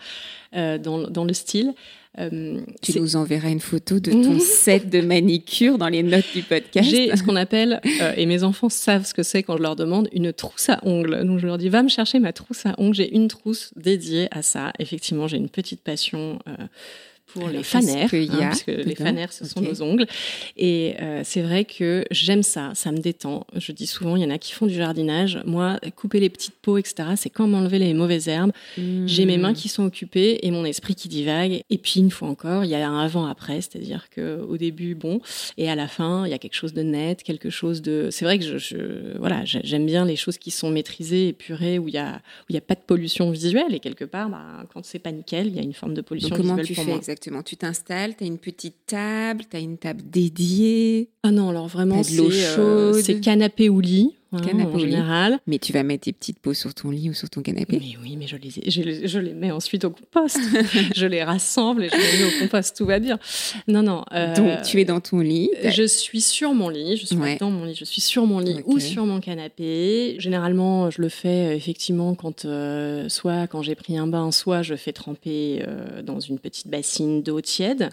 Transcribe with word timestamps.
dans, 0.53 1.09
dans, 1.09 1.25
le 1.25 1.33
style. 1.33 1.73
Euh, 2.19 2.59
tu 2.81 2.99
nous 2.99 3.15
enverras 3.15 3.49
une 3.49 3.61
photo 3.61 3.99
de 3.99 4.11
ton 4.11 4.39
set 4.41 4.89
de 4.89 4.99
manicure 4.99 5.77
dans 5.77 5.87
les 5.87 6.03
notes 6.03 6.25
du 6.33 6.43
podcast. 6.43 6.89
J'ai 6.89 7.15
ce 7.15 7.23
qu'on 7.23 7.37
appelle, 7.37 7.79
euh, 8.01 8.13
et 8.17 8.25
mes 8.25 8.43
enfants 8.43 8.69
savent 8.69 9.05
ce 9.05 9.13
que 9.13 9.23
c'est 9.23 9.43
quand 9.43 9.55
je 9.55 9.61
leur 9.61 9.77
demande, 9.77 10.09
une 10.11 10.33
trousse 10.33 10.69
à 10.69 10.79
ongles. 10.83 11.25
Donc 11.25 11.39
je 11.39 11.47
leur 11.47 11.57
dis, 11.57 11.69
va 11.69 11.83
me 11.83 11.89
chercher 11.89 12.19
ma 12.19 12.33
trousse 12.33 12.65
à 12.65 12.75
ongles. 12.77 12.95
J'ai 12.95 13.15
une 13.15 13.29
trousse 13.29 13.71
dédiée 13.77 14.27
à 14.31 14.41
ça. 14.41 14.73
Effectivement, 14.79 15.27
j'ai 15.27 15.37
une 15.37 15.49
petite 15.49 15.81
passion. 15.81 16.39
Pour 17.33 17.47
les 17.47 17.63
fanères, 17.63 18.09
hein, 18.13 18.27
parce 18.39 18.63
que 18.63 18.71
les 18.71 18.95
fanères, 18.95 19.31
ce 19.31 19.45
sont 19.45 19.61
nos 19.61 19.81
ongles. 19.81 20.05
Et 20.57 20.95
euh, 21.01 21.21
c'est 21.23 21.41
vrai 21.41 21.65
que 21.65 22.03
j'aime 22.11 22.43
ça, 22.43 22.71
ça 22.75 22.91
me 22.91 22.97
détend. 22.97 23.45
Je 23.55 23.71
dis 23.71 23.87
souvent, 23.87 24.15
il 24.15 24.23
y 24.23 24.25
en 24.25 24.29
a 24.29 24.37
qui 24.37 24.51
font 24.53 24.65
du 24.65 24.73
jardinage. 24.73 25.39
Moi, 25.45 25.79
couper 25.95 26.19
les 26.19 26.29
petites 26.29 26.55
peaux, 26.61 26.77
etc., 26.77 27.09
c'est 27.15 27.29
comme 27.29 27.53
enlever 27.55 27.79
les 27.79 27.93
mauvaises 27.93 28.27
herbes. 28.27 28.51
J'ai 29.05 29.25
mes 29.25 29.37
mains 29.37 29.53
qui 29.53 29.69
sont 29.69 29.83
occupées 29.83 30.39
et 30.43 30.51
mon 30.51 30.65
esprit 30.65 30.95
qui 30.95 31.07
divague. 31.07 31.61
Et 31.69 31.77
puis, 31.77 31.99
une 31.99 32.11
fois 32.11 32.27
encore, 32.27 32.65
il 32.65 32.71
y 32.71 32.75
a 32.75 32.87
un 32.87 32.99
avant-après, 32.99 33.61
c'est-à-dire 33.61 34.07
qu'au 34.13 34.57
début, 34.57 34.95
bon, 34.95 35.21
et 35.57 35.69
à 35.69 35.75
la 35.75 35.87
fin, 35.87 36.25
il 36.25 36.31
y 36.31 36.33
a 36.33 36.37
quelque 36.37 36.55
chose 36.55 36.73
de 36.73 36.81
net, 36.83 37.23
quelque 37.23 37.49
chose 37.49 37.81
de... 37.81 38.09
C'est 38.11 38.25
vrai 38.25 38.39
que 38.39 38.45
je, 38.45 38.57
je 38.57 39.17
voilà, 39.17 39.43
j'aime 39.45 39.85
bien 39.85 40.05
les 40.05 40.15
choses 40.15 40.37
qui 40.37 40.51
sont 40.51 40.69
maîtrisées, 40.69 41.29
épurées, 41.29 41.79
où 41.79 41.87
il 41.87 41.93
n'y 41.93 41.99
a, 41.99 42.15
où 42.15 42.45
il 42.49 42.55
y 42.55 42.57
a 42.57 42.61
pas 42.61 42.75
de 42.75 42.81
pollution 42.85 43.31
visuelle. 43.31 43.73
Et 43.73 43.79
quelque 43.79 44.05
part, 44.05 44.29
bah, 44.29 44.65
quand 44.73 44.83
c'est 44.85 44.99
pas 44.99 45.11
nickel, 45.11 45.47
il 45.47 45.55
y 45.55 45.59
a 45.59 45.63
une 45.63 45.73
forme 45.73 45.93
de 45.93 46.01
pollution 46.01 46.35
comment 46.35 46.55
visuelle 46.55 46.65
tu 46.65 46.73
pour 46.73 46.83
fais 46.83 46.89
moi. 46.89 46.97
Exactement? 46.97 47.20
Tu 47.43 47.57
t'installes, 47.57 48.15
tu 48.15 48.23
as 48.23 48.27
une 48.27 48.37
petite 48.37 48.85
table, 48.87 49.43
tu 49.49 49.57
as 49.57 49.59
une 49.59 49.77
table 49.77 50.01
dédiée. 50.05 51.09
Ah 51.23 51.31
non, 51.31 51.49
alors 51.49 51.67
vraiment, 51.67 52.03
c'est 52.03 52.19
euh, 52.19 52.93
c'est 52.93 53.19
canapé 53.19 53.69
ou 53.69 53.79
lit. 53.79 54.15
Canapé 54.39 54.73
en 54.75 54.79
général. 54.79 55.39
Mais 55.47 55.59
tu 55.59 55.73
vas 55.73 55.83
mettre 55.83 56.05
tes 56.05 56.13
petites 56.13 56.39
peaux 56.39 56.53
sur 56.53 56.73
ton 56.73 56.89
lit 56.89 57.09
ou 57.09 57.13
sur 57.13 57.29
ton 57.29 57.41
canapé. 57.41 57.79
Mais 57.81 57.97
oui, 58.01 58.15
mais 58.17 58.27
je 58.27 58.37
les, 58.37 58.49
je, 58.49 59.07
je 59.07 59.19
les 59.19 59.33
mets 59.33 59.51
ensuite 59.51 59.83
au 59.83 59.89
compost. 59.91 60.39
je 60.95 61.05
les 61.05 61.23
rassemble 61.23 61.83
et 61.83 61.89
je 61.89 61.95
les 61.95 62.23
mets 62.25 62.35
au 62.35 62.39
compost. 62.39 62.77
Tout 62.77 62.85
va 62.85 62.99
bien. 62.99 63.19
Non, 63.67 63.83
non. 63.83 64.05
Euh, 64.13 64.33
Donc, 64.35 64.61
tu 64.63 64.79
es 64.79 64.85
dans 64.85 65.01
ton 65.01 65.19
lit. 65.19 65.49
Je 65.65 65.83
suis 65.83 66.21
sur 66.21 66.53
mon 66.53 66.69
lit. 66.69 66.97
Je 66.97 67.05
suis 67.07 67.17
dans 67.39 67.51
mon 67.51 67.65
lit. 67.65 67.75
Je 67.75 67.83
suis 67.83 68.01
sur 68.01 68.25
mon 68.25 68.39
lit 68.39 68.61
ou 68.65 68.79
sur 68.79 69.05
mon 69.05 69.19
canapé. 69.19 70.15
Généralement, 70.19 70.89
je 70.89 71.01
le 71.01 71.09
fais 71.09 71.51
euh, 71.51 71.55
effectivement 71.55 72.15
quand, 72.15 72.45
euh, 72.45 73.09
soit 73.09 73.47
quand 73.47 73.61
j'ai 73.61 73.75
pris 73.75 73.97
un 73.97 74.07
bain, 74.07 74.31
soit 74.31 74.61
je 74.61 74.75
fais 74.75 74.93
tremper 74.93 75.63
dans 76.05 76.19
une 76.19 76.39
petite 76.39 76.67
bassine 76.67 77.21
d'eau 77.21 77.41
tiède. 77.41 77.89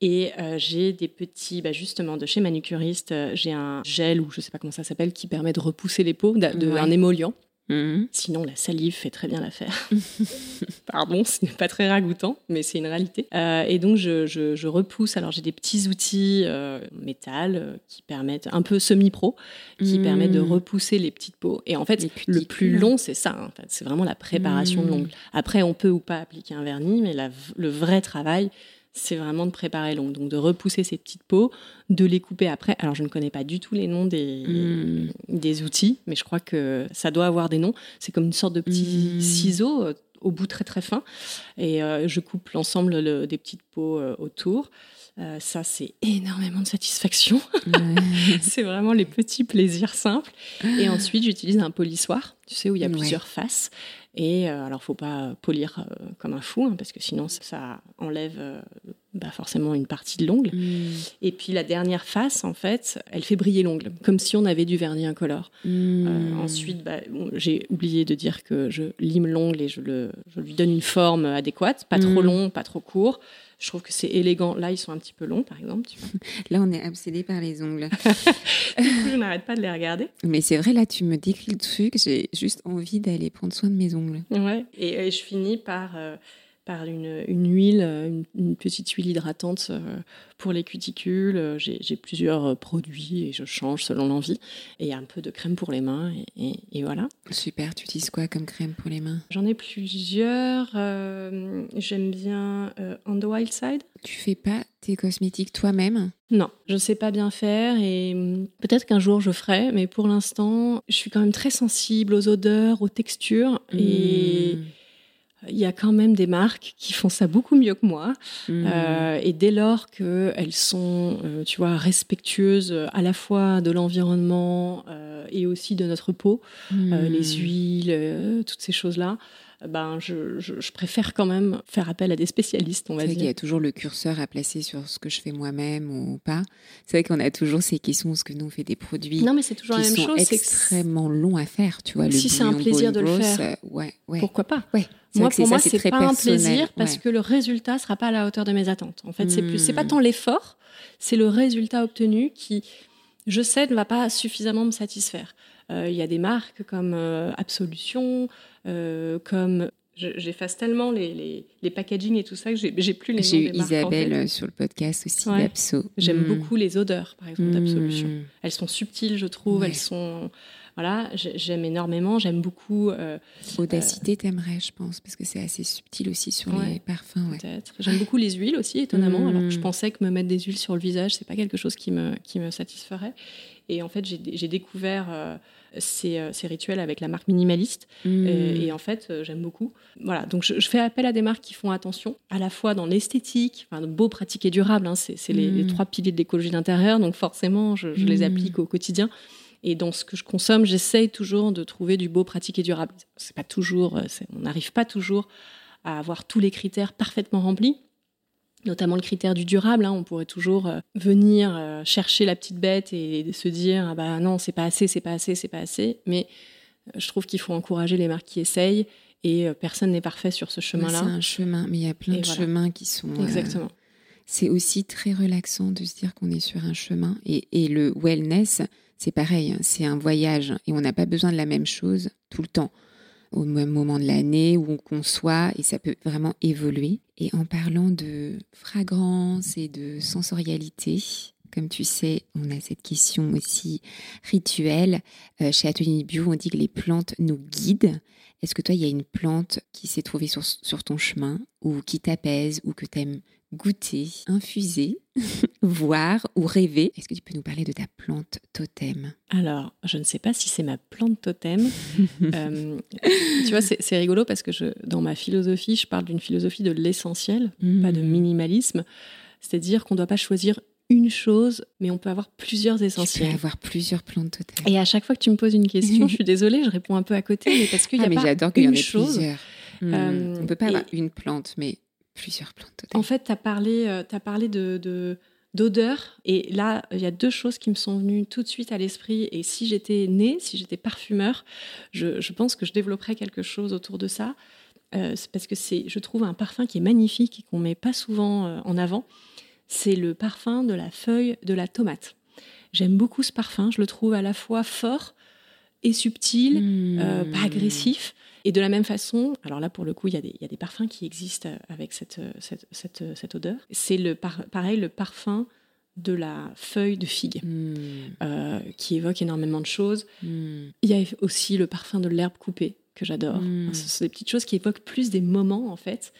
Et 0.00 0.30
j'ai 0.56 0.92
des 0.92 1.08
petits, 1.08 1.62
bah, 1.62 1.72
justement, 1.72 2.16
de 2.16 2.26
chez 2.26 2.40
manucuriste, 2.40 3.12
j'ai 3.34 3.52
un 3.52 3.82
gel 3.84 4.20
ou 4.20 4.30
je 4.30 4.40
sais 4.40 4.50
pas 4.50 4.58
comment 4.58 4.70
ça 4.70 4.84
s'appelle 4.84 5.12
qui 5.12 5.26
permet 5.26 5.52
de 5.52 5.60
repousser 5.64 6.04
les 6.04 6.14
peaux 6.14 6.36
d'un 6.36 6.90
émollient. 6.90 7.32
Mhm. 7.70 8.08
Sinon, 8.12 8.44
la 8.44 8.56
salive 8.56 8.94
fait 8.94 9.08
très 9.08 9.26
bien 9.26 9.40
l'affaire. 9.40 9.88
Pardon, 10.86 11.24
ce 11.24 11.42
n'est 11.44 11.50
pas 11.50 11.66
très 11.66 11.88
ragoûtant, 11.88 12.36
mais 12.50 12.62
c'est 12.62 12.76
une 12.76 12.86
réalité. 12.86 13.26
Euh, 13.34 13.64
et 13.66 13.78
donc, 13.78 13.96
je, 13.96 14.66
repousse. 14.66 15.16
Alors, 15.16 15.32
j'ai 15.32 15.40
des 15.40 15.52
petits 15.52 15.88
outils 15.88 16.42
euh, 16.44 16.80
métal 16.92 17.56
euh, 17.56 17.76
qui 17.88 18.02
permettent, 18.02 18.48
un 18.52 18.60
peu 18.60 18.78
semi-pro, 18.78 19.34
qui 19.78 19.98
mhm. 19.98 20.04
permettent 20.04 20.32
de 20.32 20.40
repousser 20.40 20.98
les 20.98 21.10
petites 21.10 21.36
peaux. 21.36 21.62
Et 21.64 21.76
en 21.76 21.86
fait, 21.86 22.06
le 22.26 22.44
plus 22.44 22.76
long, 22.76 22.98
c'est 22.98 23.14
ça. 23.14 23.30
Hein. 23.30 23.50
c'est 23.68 23.84
vraiment 23.84 24.04
la 24.04 24.14
préparation 24.14 24.82
de 24.82 24.86
mhm. 24.86 24.92
l'ongle. 24.92 25.10
Après, 25.32 25.62
on 25.62 25.72
peut 25.72 25.90
ou 25.90 26.00
pas 26.00 26.18
appliquer 26.18 26.54
un 26.54 26.64
vernis, 26.64 27.00
mais 27.00 27.16
le 27.56 27.68
vrai 27.68 28.02
travail, 28.02 28.50
c'est 28.94 29.16
vraiment 29.16 29.44
de 29.44 29.50
préparer 29.50 29.94
l'ongle, 29.96 30.12
donc 30.12 30.28
de 30.30 30.36
repousser 30.36 30.84
ces 30.84 30.96
petites 30.96 31.24
peaux, 31.24 31.50
de 31.90 32.04
les 32.04 32.20
couper 32.20 32.48
après. 32.48 32.76
Alors 32.78 32.94
je 32.94 33.02
ne 33.02 33.08
connais 33.08 33.30
pas 33.30 33.42
du 33.42 33.58
tout 33.58 33.74
les 33.74 33.88
noms 33.88 34.06
des, 34.06 34.44
hmm. 34.46 35.08
des 35.28 35.62
outils, 35.64 35.98
mais 36.06 36.14
je 36.14 36.22
crois 36.22 36.40
que 36.40 36.86
ça 36.92 37.10
doit 37.10 37.26
avoir 37.26 37.48
des 37.48 37.58
noms. 37.58 37.74
C'est 37.98 38.12
comme 38.12 38.24
une 38.24 38.32
sorte 38.32 38.54
de 38.54 38.60
petit 38.60 39.14
hmm. 39.16 39.20
ciseau 39.20 39.82
euh, 39.82 39.94
au 40.20 40.30
bout 40.30 40.46
très 40.46 40.64
très 40.64 40.80
fin. 40.80 41.02
Et 41.58 41.80
je 42.06 42.20
coupe 42.20 42.48
l'ensemble 42.50 43.26
des 43.26 43.36
petites 43.36 43.62
peaux 43.72 44.00
autour. 44.18 44.70
ça, 45.38 45.62
c'est 45.62 45.92
énormément 46.00 46.60
de 46.60 46.66
satisfaction. 46.66 47.42
c'est 48.40 48.62
vraiment 48.62 48.94
les 48.94 49.04
petits 49.04 49.44
plaisirs 49.44 49.92
simples. 49.92 50.32
Et 50.80 50.88
ensuite, 50.88 51.24
j'utilise 51.24 51.58
un 51.58 51.70
polissoir, 51.70 52.36
tu 52.46 52.54
sais, 52.54 52.70
où 52.70 52.76
il 52.76 52.80
y 52.80 52.86
a 52.86 52.88
plusieurs 52.88 53.26
faces. 53.26 53.70
Et 54.16 54.48
euh, 54.48 54.64
alors, 54.64 54.82
faut 54.82 54.94
pas 54.94 55.34
polir 55.42 55.78
euh, 55.90 56.10
comme 56.18 56.34
un 56.34 56.40
fou, 56.40 56.66
hein, 56.66 56.76
parce 56.76 56.92
que 56.92 57.00
sinon, 57.00 57.28
ça, 57.28 57.80
enlève 57.98 58.36
euh, 58.38 58.62
bah, 59.14 59.30
forcément 59.30 59.74
une 59.74 59.86
partie 59.86 60.18
de 60.18 60.26
l'ongle. 60.26 60.50
Hmm. 60.52 60.92
Et 61.22 61.32
puis, 61.32 61.52
la 61.52 61.64
dernière 61.64 62.04
face, 62.04 62.44
en 62.44 62.54
fait, 62.54 63.02
elle 63.10 63.24
fait 63.24 63.36
briller 63.36 63.62
l'ongle, 63.62 63.92
comme 64.02 64.18
si 64.18 64.36
on 64.36 64.44
avait 64.44 64.64
du 64.64 64.76
vernis 64.76 65.06
incolore. 65.06 65.50
Hmm. 65.64 66.38
ensuite, 66.40 66.82
bah, 66.82 67.00
j'ai 67.32 67.66
oublié 67.70 68.04
de 68.04 68.14
dire 68.14 68.42
que 68.44 68.70
je 68.70 68.84
lime 68.98 69.26
l'ongle 69.26 69.62
et 69.62 69.68
je, 69.68 69.80
le, 69.80 70.12
je 70.34 70.40
lui 70.40 70.54
donne 70.54 70.70
une 70.70 70.80
forme 70.80 71.24
adéquate, 71.24 71.86
pas 71.88 71.98
trop 71.98 72.22
hmm. 72.22 72.26
long, 72.26 72.50
pas 72.50 72.64
trop 72.64 72.80
court. 72.80 73.20
Je 73.58 73.68
trouve 73.68 73.82
que 73.82 73.92
c'est 73.92 74.08
élégant. 74.08 74.54
Là, 74.54 74.70
ils 74.70 74.76
sont 74.76 74.92
un 74.92 74.98
petit 74.98 75.12
peu 75.12 75.24
longs, 75.24 75.42
par 75.42 75.58
exemple. 75.58 75.88
Là, 76.50 76.60
on 76.60 76.70
est 76.72 76.86
obsédé 76.86 77.22
par 77.22 77.40
les 77.40 77.62
ongles. 77.62 77.88
je 78.78 79.16
n'arrête 79.16 79.44
pas 79.44 79.54
de 79.54 79.62
les 79.62 79.70
regarder. 79.70 80.08
Mais 80.24 80.40
c'est 80.40 80.56
vrai, 80.56 80.72
là, 80.72 80.86
tu 80.86 81.04
me 81.04 81.16
décris 81.16 81.52
le 81.52 81.58
truc. 81.58 81.94
J'ai 81.96 82.28
juste 82.32 82.60
envie 82.64 83.00
d'aller 83.00 83.30
prendre 83.30 83.52
soin 83.52 83.70
de 83.70 83.74
mes 83.74 83.94
ongles. 83.94 84.22
Ouais. 84.30 84.64
Et, 84.76 85.10
je 85.10 85.22
finis 85.22 85.56
par 85.56 85.92
euh, 85.96 86.16
par 86.64 86.84
une, 86.84 87.24
huile, 87.28 87.80
euh, 87.82 88.22
une, 88.34 88.56
petite 88.56 88.88
huile 88.90 89.08
hydratante 89.08 89.68
euh, 89.70 89.98
pour 90.38 90.52
les 90.52 90.64
cuticules. 90.64 91.36
Euh, 91.36 91.58
j'ai 91.58 91.96
plusieurs 91.96 92.56
produits 92.56 93.28
et 93.28 93.32
je 93.32 93.44
change 93.44 93.84
selon 93.84 94.08
l'envie. 94.08 94.40
Et 94.80 94.94
un 94.94 95.02
peu 95.02 95.20
de 95.20 95.30
crème 95.30 95.56
pour 95.56 95.72
les 95.72 95.80
mains 95.80 96.12
et, 96.36 96.82
voilà. 96.82 97.08
Super, 97.30 97.74
tu 97.74 97.84
utilises 97.84 98.10
quoi 98.10 98.28
comme 98.28 98.46
crème 98.46 98.74
pour 98.74 98.90
les 98.90 99.00
mains? 99.00 99.20
J'en 99.30 99.46
ai 99.46 99.54
plusieurs. 99.54 100.68
J'aime 100.72 102.10
bien 102.10 102.72
On 103.06 103.18
the 103.18 103.24
Wild 103.24 103.52
Side. 103.52 103.82
Tu 104.02 104.16
fais 104.16 104.34
pas 104.34 104.64
tes 104.80 104.96
cosmétiques 104.96 105.52
toi-même? 105.52 106.10
Non, 106.30 106.50
je 106.66 106.76
sais 106.76 106.94
pas 106.94 107.10
bien 107.10 107.30
faire 107.30 107.76
et 107.78 108.12
hum, 108.14 108.48
peut-être 108.60 108.84
qu'un 108.84 108.98
jour 108.98 109.20
je 109.20 109.30
ferai, 109.30 109.72
mais 109.72 109.86
pour 109.86 110.08
l'instant, 110.08 110.82
je 110.88 110.96
suis 110.96 111.10
quand 111.10 111.20
même 111.20 111.32
très 111.32 111.50
sensible 111.50 112.14
aux 112.14 112.28
odeurs, 112.28 112.82
aux 112.82 112.88
textures 112.88 113.60
et... 113.72 114.56
Hmm 114.56 114.64
il 115.48 115.56
y 115.56 115.64
a 115.64 115.72
quand 115.72 115.92
même 115.92 116.14
des 116.14 116.26
marques 116.26 116.74
qui 116.78 116.92
font 116.92 117.08
ça 117.08 117.26
beaucoup 117.26 117.56
mieux 117.56 117.74
que 117.74 117.86
moi. 117.86 118.12
Mmh. 118.48 118.64
Euh, 118.66 119.20
et 119.22 119.32
dès 119.32 119.50
lors 119.50 119.86
qu'elles 119.86 120.52
sont, 120.52 121.18
euh, 121.24 121.44
tu 121.44 121.58
vois, 121.58 121.76
respectueuses 121.76 122.74
à 122.92 123.02
la 123.02 123.12
fois 123.12 123.60
de 123.60 123.70
l'environnement 123.70 124.84
euh, 124.88 125.26
et 125.30 125.46
aussi 125.46 125.74
de 125.74 125.84
notre 125.84 126.12
peau, 126.12 126.40
mmh. 126.70 126.94
les 126.96 127.34
huiles, 127.34 128.42
toutes 128.46 128.60
ces 128.60 128.72
choses-là, 128.72 129.18
ben, 129.66 129.98
je, 130.00 130.38
je, 130.38 130.72
préfère 130.72 131.14
quand 131.14 131.26
même 131.26 131.60
faire 131.66 131.88
appel 131.88 132.12
à 132.12 132.16
des 132.16 132.26
spécialistes, 132.26 132.90
on 132.90 132.96
va 132.96 133.06
dire. 133.06 133.16
Il 133.16 133.24
y 133.24 133.28
a 133.28 133.34
toujours 133.34 133.60
le 133.60 133.70
curseur 133.70 134.20
à 134.20 134.26
placer 134.26 134.62
sur 134.62 134.88
ce 134.88 134.98
que 134.98 135.08
je 135.08 135.20
fais 135.20 135.32
moi-même 135.32 135.90
ou 135.90 136.18
pas. 136.18 136.42
C'est 136.86 136.98
vrai 136.98 137.04
qu'on 137.04 137.20
a 137.20 137.30
toujours 137.30 137.62
ces 137.62 137.78
questions, 137.78 138.12
est-ce 138.12 138.24
que 138.24 138.32
nous 138.32 138.46
on 138.46 138.50
fait 138.50 138.64
des 138.64 138.76
produits 138.76 139.22
non, 139.22 139.34
mais 139.34 139.42
c'est 139.42 139.54
toujours 139.54 139.76
qui 139.76 139.82
la 139.82 139.88
même 139.88 139.96
sont 139.96 140.16
chose, 140.16 140.32
extrêmement 140.32 141.08
longs 141.08 141.36
à 141.36 141.46
faire, 141.46 141.82
tu 141.82 141.94
vois. 141.94 142.10
Si 142.10 142.28
c'est 142.28 142.42
un 142.42 142.52
plaisir 142.52 142.92
de 142.92 143.00
le 143.00 143.18
faire, 143.18 143.56
ouais, 143.62 143.94
ouais. 144.08 144.20
pourquoi 144.20 144.44
pas? 144.44 144.64
Ouais. 144.74 144.86
Moi, 145.16 145.30
pour 145.30 145.48
moi, 145.48 145.58
c'est 145.58 145.90
pas 145.90 145.98
un 145.98 146.14
plaisir 146.14 146.72
parce 146.72 146.98
que 146.98 147.08
le 147.08 147.20
résultat 147.20 147.78
sera 147.78 147.96
pas 147.96 148.08
à 148.08 148.10
la 148.10 148.26
hauteur 148.26 148.44
de 148.44 148.52
mes 148.52 148.68
attentes. 148.68 149.02
En 149.04 149.12
fait, 149.12 149.30
c'est 149.30 149.42
plus, 149.42 149.58
c'est 149.58 149.72
pas 149.72 149.84
hmm. 149.84 149.88
tant 149.88 149.98
l'effort, 150.00 150.58
c'est 150.98 151.16
le 151.16 151.28
résultat 151.28 151.84
obtenu 151.84 152.32
qui, 152.34 152.64
je 153.26 153.42
sais, 153.42 153.66
ne 153.66 153.74
va 153.74 153.84
pas 153.84 154.10
suffisamment 154.10 154.64
me 154.64 154.72
satisfaire. 154.72 155.34
Euh, 155.70 155.88
il 155.88 155.94
y 155.94 156.02
a 156.02 156.06
des 156.06 156.18
marques 156.18 156.62
comme 156.64 156.92
euh, 156.94 157.32
Absolution, 157.36 158.28
euh, 158.66 159.18
comme 159.18 159.70
j'efface 159.96 160.56
tellement 160.56 160.90
les, 160.90 161.14
les, 161.14 161.46
les, 161.62 161.70
packaging 161.70 162.16
et 162.16 162.24
tout 162.24 162.34
ça 162.34 162.50
que 162.52 162.56
j'ai 162.56 162.94
plus 162.94 163.12
les 163.12 163.20
noms 163.20 163.28
J'ai 163.28 163.48
eu 163.48 163.52
Isabelle 163.54 164.28
sur 164.28 164.46
le 164.46 164.52
podcast 164.52 165.06
aussi 165.06 165.28
d'Abso. 165.28 165.84
J'aime 165.96 166.22
hmm. 166.22 166.34
beaucoup 166.34 166.56
les 166.56 166.76
odeurs, 166.76 167.14
par 167.18 167.28
exemple, 167.28 167.50
d'Absolution. 167.50 168.08
Hmm. 168.08 168.22
Elles 168.42 168.50
sont 168.50 168.66
subtiles, 168.66 169.16
je 169.16 169.26
trouve. 169.26 169.62
Elles 169.62 169.76
sont 169.76 170.30
voilà, 170.76 171.08
j'aime 171.14 171.64
énormément, 171.64 172.18
j'aime 172.18 172.40
beaucoup. 172.40 172.90
Euh, 172.90 173.18
Audacité, 173.58 174.12
euh, 174.12 174.16
t'aimerais, 174.16 174.58
je 174.58 174.72
pense, 174.72 174.98
parce 174.98 175.14
que 175.14 175.24
c'est 175.24 175.40
assez 175.40 175.62
subtil 175.62 176.08
aussi 176.08 176.32
sur 176.32 176.50
les 176.60 176.80
parfums. 176.80 177.30
Peut-être. 177.30 177.74
J'aime 177.78 177.98
beaucoup 177.98 178.16
les 178.16 178.32
huiles 178.32 178.56
aussi, 178.56 178.80
étonnamment. 178.80 179.28
Alors 179.28 179.42
que 179.42 179.50
je 179.50 179.58
hmm. 179.58 179.62
pensais 179.62 179.90
que 179.92 180.02
me 180.02 180.10
mettre 180.10 180.28
des 180.28 180.40
huiles 180.40 180.58
sur 180.58 180.74
le 180.74 180.80
visage, 180.80 181.14
c'est 181.14 181.26
pas 181.26 181.36
quelque 181.36 181.56
chose 181.56 181.76
qui 181.76 181.92
me, 181.92 182.16
qui 182.24 182.40
me 182.40 182.50
satisferait. 182.50 183.14
Et 183.68 183.82
en 183.82 183.88
fait, 183.88 184.04
j'ai 184.04 184.48
découvert 184.48 185.06
euh, 185.08 185.36
ces, 185.78 186.20
ces, 186.32 186.46
rituels 186.46 186.80
avec 186.80 187.00
la 187.00 187.08
marque 187.08 187.28
minimaliste. 187.28 187.88
Hmm. 188.04 188.26
Et, 188.26 188.70
en 188.72 188.78
fait, 188.78 189.10
j'aime 189.22 189.40
beaucoup. 189.40 189.72
Voilà, 190.02 190.26
donc 190.26 190.42
je, 190.42 190.68
fais 190.68 190.80
appel 190.80 191.06
à 191.06 191.12
des 191.12 191.22
marques 191.22 191.42
qui 191.42 191.54
font 191.54 191.70
attention, 191.70 192.16
à 192.28 192.38
la 192.38 192.50
fois 192.50 192.74
dans 192.74 192.84
l'esthétique, 192.84 193.66
enfin, 193.70 193.86
beau, 193.86 194.08
pratique 194.08 194.44
et 194.44 194.50
durable. 194.50 194.86
Hein, 194.86 194.94
c'est 194.94 195.32
les, 195.32 195.50
les, 195.50 195.64
hmm. 195.64 195.68
trois 195.68 195.86
piliers 195.86 196.12
de 196.12 196.18
l'écologie 196.18 196.50
d'intérieur. 196.50 197.00
Donc 197.00 197.14
forcément, 197.14 197.74
je, 197.74 197.94
je 197.94 198.04
les 198.04 198.22
applique 198.22 198.58
au 198.58 198.66
quotidien. 198.66 199.08
Et 199.64 199.74
dans 199.74 199.92
ce 199.92 200.04
que 200.04 200.14
je 200.14 200.22
consomme, 200.22 200.66
j'essaye 200.66 201.08
toujours 201.08 201.50
de 201.50 201.64
trouver 201.64 201.96
du 201.96 202.10
beau, 202.10 202.22
pratique 202.22 202.58
et 202.58 202.62
durable. 202.62 202.92
C'est 203.16 203.34
pas 203.34 203.44
toujours, 203.44 203.96
euh, 203.96 204.02
on 204.36 204.40
n'arrive 204.40 204.72
pas 204.72 204.84
toujours 204.84 205.26
à 205.84 205.98
avoir 205.98 206.26
tous 206.26 206.38
les 206.38 206.50
critères 206.50 206.92
parfaitement 206.92 207.40
remplis 207.40 207.78
notamment 208.66 208.96
le 208.96 209.02
critère 209.02 209.34
du 209.34 209.44
durable. 209.44 209.84
Hein. 209.84 209.92
on 209.92 210.04
pourrait 210.04 210.26
toujours 210.26 210.66
euh, 210.66 210.80
venir 210.94 211.54
euh, 211.56 211.82
chercher 211.84 212.24
la 212.24 212.36
petite 212.36 212.58
bête 212.58 212.92
et, 212.92 213.32
se 213.32 213.48
dire 213.48 213.88
ah 213.90 213.94
bah 213.94 214.20
non 214.20 214.38
c'est 214.38 214.52
pas 214.52 214.64
assez, 214.64 214.86
c'est 214.86 215.00
pas 215.00 215.12
assez, 215.12 215.34
c'est 215.34 215.48
pas 215.48 215.58
assez. 215.58 216.00
Mais 216.06 216.26
je 216.96 217.08
trouve 217.08 217.26
qu'il 217.26 217.40
faut 217.40 217.52
encourager 217.52 217.96
les 217.96 218.08
marques 218.08 218.26
qui 218.26 218.40
essayent 218.40 218.86
et 219.22 219.48
personne 219.58 219.90
n'est 219.90 220.02
parfait 220.02 220.30
sur 220.30 220.50
ce 220.50 220.60
chemin-là. 220.60 221.00
C'est 221.00 221.10
un 221.10 221.20
chemin, 221.20 221.66
mais 221.68 221.78
il 221.78 221.86
y 221.86 221.88
a 221.88 221.94
plein 221.94 222.18
de 222.18 222.24
chemins 222.24 222.70
qui 222.70 222.84
sont. 222.84 223.08
Exactement. 223.22 223.70
c'est 224.26 224.50
aussi 224.50 224.84
très 224.84 225.12
relaxant 225.12 225.70
de 225.70 225.84
se 225.84 225.96
dire 225.96 226.14
qu'on 226.14 226.30
est 226.30 226.40
sur 226.40 226.64
un 226.64 226.74
chemin 226.74 227.16
et, 227.24 227.48
et 227.52 227.68
le 227.68 227.92
wellness 227.96 228.62
c'est 228.98 229.12
pareil, 229.12 229.52
hein, 229.52 229.58
c'est 229.60 229.84
un 229.84 229.98
voyage 229.98 230.54
et 230.66 230.72
on 230.72 230.80
n'a 230.80 230.92
pas 230.92 231.06
besoin 231.06 231.32
de 231.32 231.36
la 231.36 231.46
même 231.46 231.66
chose 231.66 232.10
tout 232.30 232.42
le 232.42 232.48
temps 232.48 232.72
au 233.34 233.44
même 233.44 233.70
moment 233.70 233.98
de 233.98 234.04
l'année 234.04 234.56
où 234.56 234.66
on 234.70 234.76
conçoit 234.76 235.50
et 235.56 235.62
ça 235.62 235.78
peut 235.78 235.96
vraiment 236.04 236.34
évoluer. 236.40 237.00
Et 237.18 237.30
en 237.34 237.44
parlant 237.44 237.90
de 237.90 238.38
fragrance 238.52 239.56
et 239.56 239.68
de 239.68 240.00
sensorialité, 240.00 241.02
comme 241.52 241.68
tu 241.68 241.84
sais, 241.84 242.22
on 242.34 242.50
a 242.50 242.60
cette 242.60 242.82
question 242.82 243.32
aussi 243.32 243.80
rituelle. 244.22 245.00
Euh, 245.40 245.52
chez 245.52 245.68
Atelier 245.68 246.04
Bio, 246.04 246.24
on 246.26 246.34
dit 246.34 246.50
que 246.50 246.56
les 246.56 246.68
plantes 246.68 247.14
nous 247.18 247.38
guident. 247.38 248.00
Est-ce 248.42 248.54
que 248.54 248.62
toi, 248.62 248.74
il 248.74 248.80
y 248.80 248.84
a 248.84 248.88
une 248.88 249.04
plante 249.04 249.60
qui 249.72 249.86
s'est 249.86 250.02
trouvée 250.02 250.26
sur, 250.26 250.44
sur 250.44 250.82
ton 250.84 250.96
chemin 250.96 251.40
ou 251.62 251.80
qui 251.80 252.00
t'apaise 252.00 252.60
ou 252.64 252.72
que 252.72 252.86
tu 252.86 252.98
aimes 253.00 253.20
goûter, 253.54 254.08
infuser, 254.26 254.98
voir 255.62 256.26
ou 256.36 256.46
rêver. 256.46 256.92
Est-ce 256.96 257.08
que 257.08 257.14
tu 257.14 257.22
peux 257.22 257.34
nous 257.34 257.42
parler 257.42 257.64
de 257.64 257.72
ta 257.72 257.84
plante 257.96 258.38
totem? 258.52 259.12
Alors, 259.30 259.74
je 259.84 259.98
ne 259.98 260.04
sais 260.04 260.18
pas 260.18 260.32
si 260.32 260.48
c'est 260.48 260.62
ma 260.62 260.78
plante 260.78 261.20
totem. 261.20 261.60
Euh, 262.34 262.78
tu 263.44 263.50
vois, 263.50 263.60
c'est 263.60 263.98
rigolo 263.98 264.24
parce 264.24 264.42
que 264.42 264.50
je, 264.50 264.66
dans 264.84 265.00
ma 265.00 265.14
philosophie, 265.14 265.76
je 265.76 265.86
parle 265.86 266.04
d'une 266.04 266.20
philosophie 266.20 266.62
de 266.62 266.70
l'essentiel, 266.70 267.50
pas 267.82 267.92
de 267.92 268.00
hmm. 268.00 268.06
minimalisme. 268.06 268.84
C'est-à-dire 269.40 269.84
qu'on 269.84 269.94
ne 269.94 269.98
doit 269.98 270.06
pas 270.06 270.16
choisir 270.16 270.58
une 270.90 271.10
chose, 271.10 271.64
mais 271.80 271.90
on 271.90 271.98
peut 271.98 272.10
avoir 272.10 272.28
plusieurs 272.28 272.82
essentiels. 272.82 273.28
Tu 273.28 273.30
peux 273.30 273.34
avoir 273.34 273.56
plusieurs 273.56 274.02
plantes 274.02 274.38
totem. 274.38 274.72
Et 274.72 274.78
à 274.78 274.84
chaque 274.84 275.04
fois 275.04 275.14
que 275.14 275.20
tu 275.20 275.30
me 275.30 275.36
poses 275.36 275.54
une 275.54 275.66
question, 275.66 276.08
je 276.08 276.14
suis 276.14 276.24
désolée, 276.24 276.64
je 276.64 276.70
réponds 276.70 276.96
un 276.96 277.02
peu 277.02 277.14
à 277.14 277.22
côté, 277.22 277.56
mais 277.58 277.66
parce 277.66 277.86
qu'il 277.86 278.00
y 278.00 278.02
a 278.02 278.06
ah, 278.06 278.12
y 278.12 278.68
en 278.68 278.72
ait 278.72 278.82
plusieurs. 278.82 279.38
Hmm. 279.80 279.94
Euh, 279.94 280.36
on 280.38 280.42
ne 280.42 280.46
peut 280.46 280.56
pas 280.56 280.66
avoir 280.66 280.84
une 280.92 281.10
plante, 281.10 281.54
mais 281.56 281.78
plusieurs 282.14 282.54
plantes 282.54 282.86
En 282.94 283.02
fait, 283.02 283.24
tu 283.24 283.32
as 283.32 283.36
parlé, 283.36 283.86
euh, 283.86 284.02
as 284.10 284.20
parlé 284.20 284.48
de, 284.48 285.18
d'odeur. 285.52 286.18
Et 286.24 286.52
là, 286.52 286.82
il 286.92 287.00
y 287.00 287.06
a 287.06 287.10
deux 287.10 287.30
choses 287.30 287.58
qui 287.58 287.70
me 287.70 287.74
sont 287.74 287.98
venues 287.98 288.26
tout 288.26 288.42
de 288.42 288.48
suite 288.48 288.72
à 288.72 288.78
l'esprit. 288.78 289.28
Et 289.32 289.42
si 289.42 289.66
j'étais 289.66 290.06
née, 290.08 290.38
si 290.40 290.56
j'étais 290.56 290.76
parfumeur, 290.76 291.44
je, 291.92 292.32
pense 292.32 292.56
que 292.56 292.64
je 292.66 292.72
développerais 292.72 293.14
quelque 293.14 293.42
chose 293.42 293.72
autour 293.72 293.98
de 293.98 294.08
ça. 294.08 294.34
Euh, 294.94 295.14
parce 295.32 295.46
que 295.46 295.56
c'est, 295.56 295.84
je 295.88 295.98
trouve, 295.98 296.22
un 296.22 296.34
parfum 296.34 296.66
qui 296.66 296.78
est 296.78 296.82
magnifique 296.82 297.40
et 297.40 297.42
qu'on 297.42 297.58
met 297.58 297.74
pas 297.74 297.92
souvent 297.92 298.46
euh, 298.46 298.60
en 298.64 298.78
avant. 298.78 299.06
C'est 299.66 299.96
le 299.96 300.14
parfum 300.14 300.62
de 300.62 300.74
la 300.74 300.90
feuille 300.90 301.36
de 301.42 301.54
la 301.54 301.66
tomate. 301.66 302.16
J'aime 302.72 302.96
beaucoup 302.96 303.22
ce 303.22 303.32
parfum. 303.32 303.70
Je 303.70 303.80
le 303.80 303.86
trouve 303.86 304.14
à 304.14 304.22
la 304.22 304.34
fois 304.34 304.62
fort 304.62 305.14
et 305.82 305.92
subtil, 305.92 306.54
pas 306.96 307.24
mmh. 307.24 307.44
agressif. 307.44 308.14
Et 308.44 308.52
de 308.52 308.60
la 308.60 308.68
même 308.68 308.84
façon, 308.84 309.34
alors 309.42 309.58
là 309.58 309.70
pour 309.70 309.84
le 309.84 309.94
coup, 309.94 310.08
il 310.08 310.14
y, 310.14 310.18
a 310.18 310.20
des, 310.20 310.34
il 310.34 310.42
y 310.42 310.44
a 310.44 310.48
des 310.48 310.56
parfums 310.56 310.86
qui 310.88 311.06
existent 311.06 311.50
avec 311.68 311.92
cette, 311.92 312.20
cette, 312.40 312.66
cette, 312.70 313.02
cette 313.14 313.34
odeur. 313.34 313.56
C'est 313.70 313.96
le 313.96 314.14
pareil 314.14 314.78
le 314.78 314.90
parfum 314.90 315.46
de 315.96 316.12
la 316.12 316.50
feuille 316.56 316.98
de 316.98 317.06
figue, 317.06 317.40
hmm. 317.44 317.74
euh, 318.22 318.60
qui 318.76 318.96
évoque 318.96 319.22
énormément 319.22 319.60
de 319.60 319.66
choses. 319.66 320.06
Hmm. 320.22 320.68
Il 320.82 320.90
y 320.90 320.94
a 320.94 321.04
aussi 321.20 321.56
le 321.56 321.66
parfum 321.66 322.00
de 322.00 322.08
l'herbe 322.08 322.36
coupée 322.38 322.76
que 322.94 323.04
j'adore. 323.04 323.40
Hmm. 323.40 323.72
Ce 323.72 323.88
sont 323.88 324.04
des 324.04 324.08
petites 324.08 324.30
choses 324.30 324.44
qui 324.44 324.56
évoquent 324.56 324.80
plus 324.80 325.10
des 325.10 325.20
moments 325.20 325.70
en 325.70 325.76
fait 325.76 326.12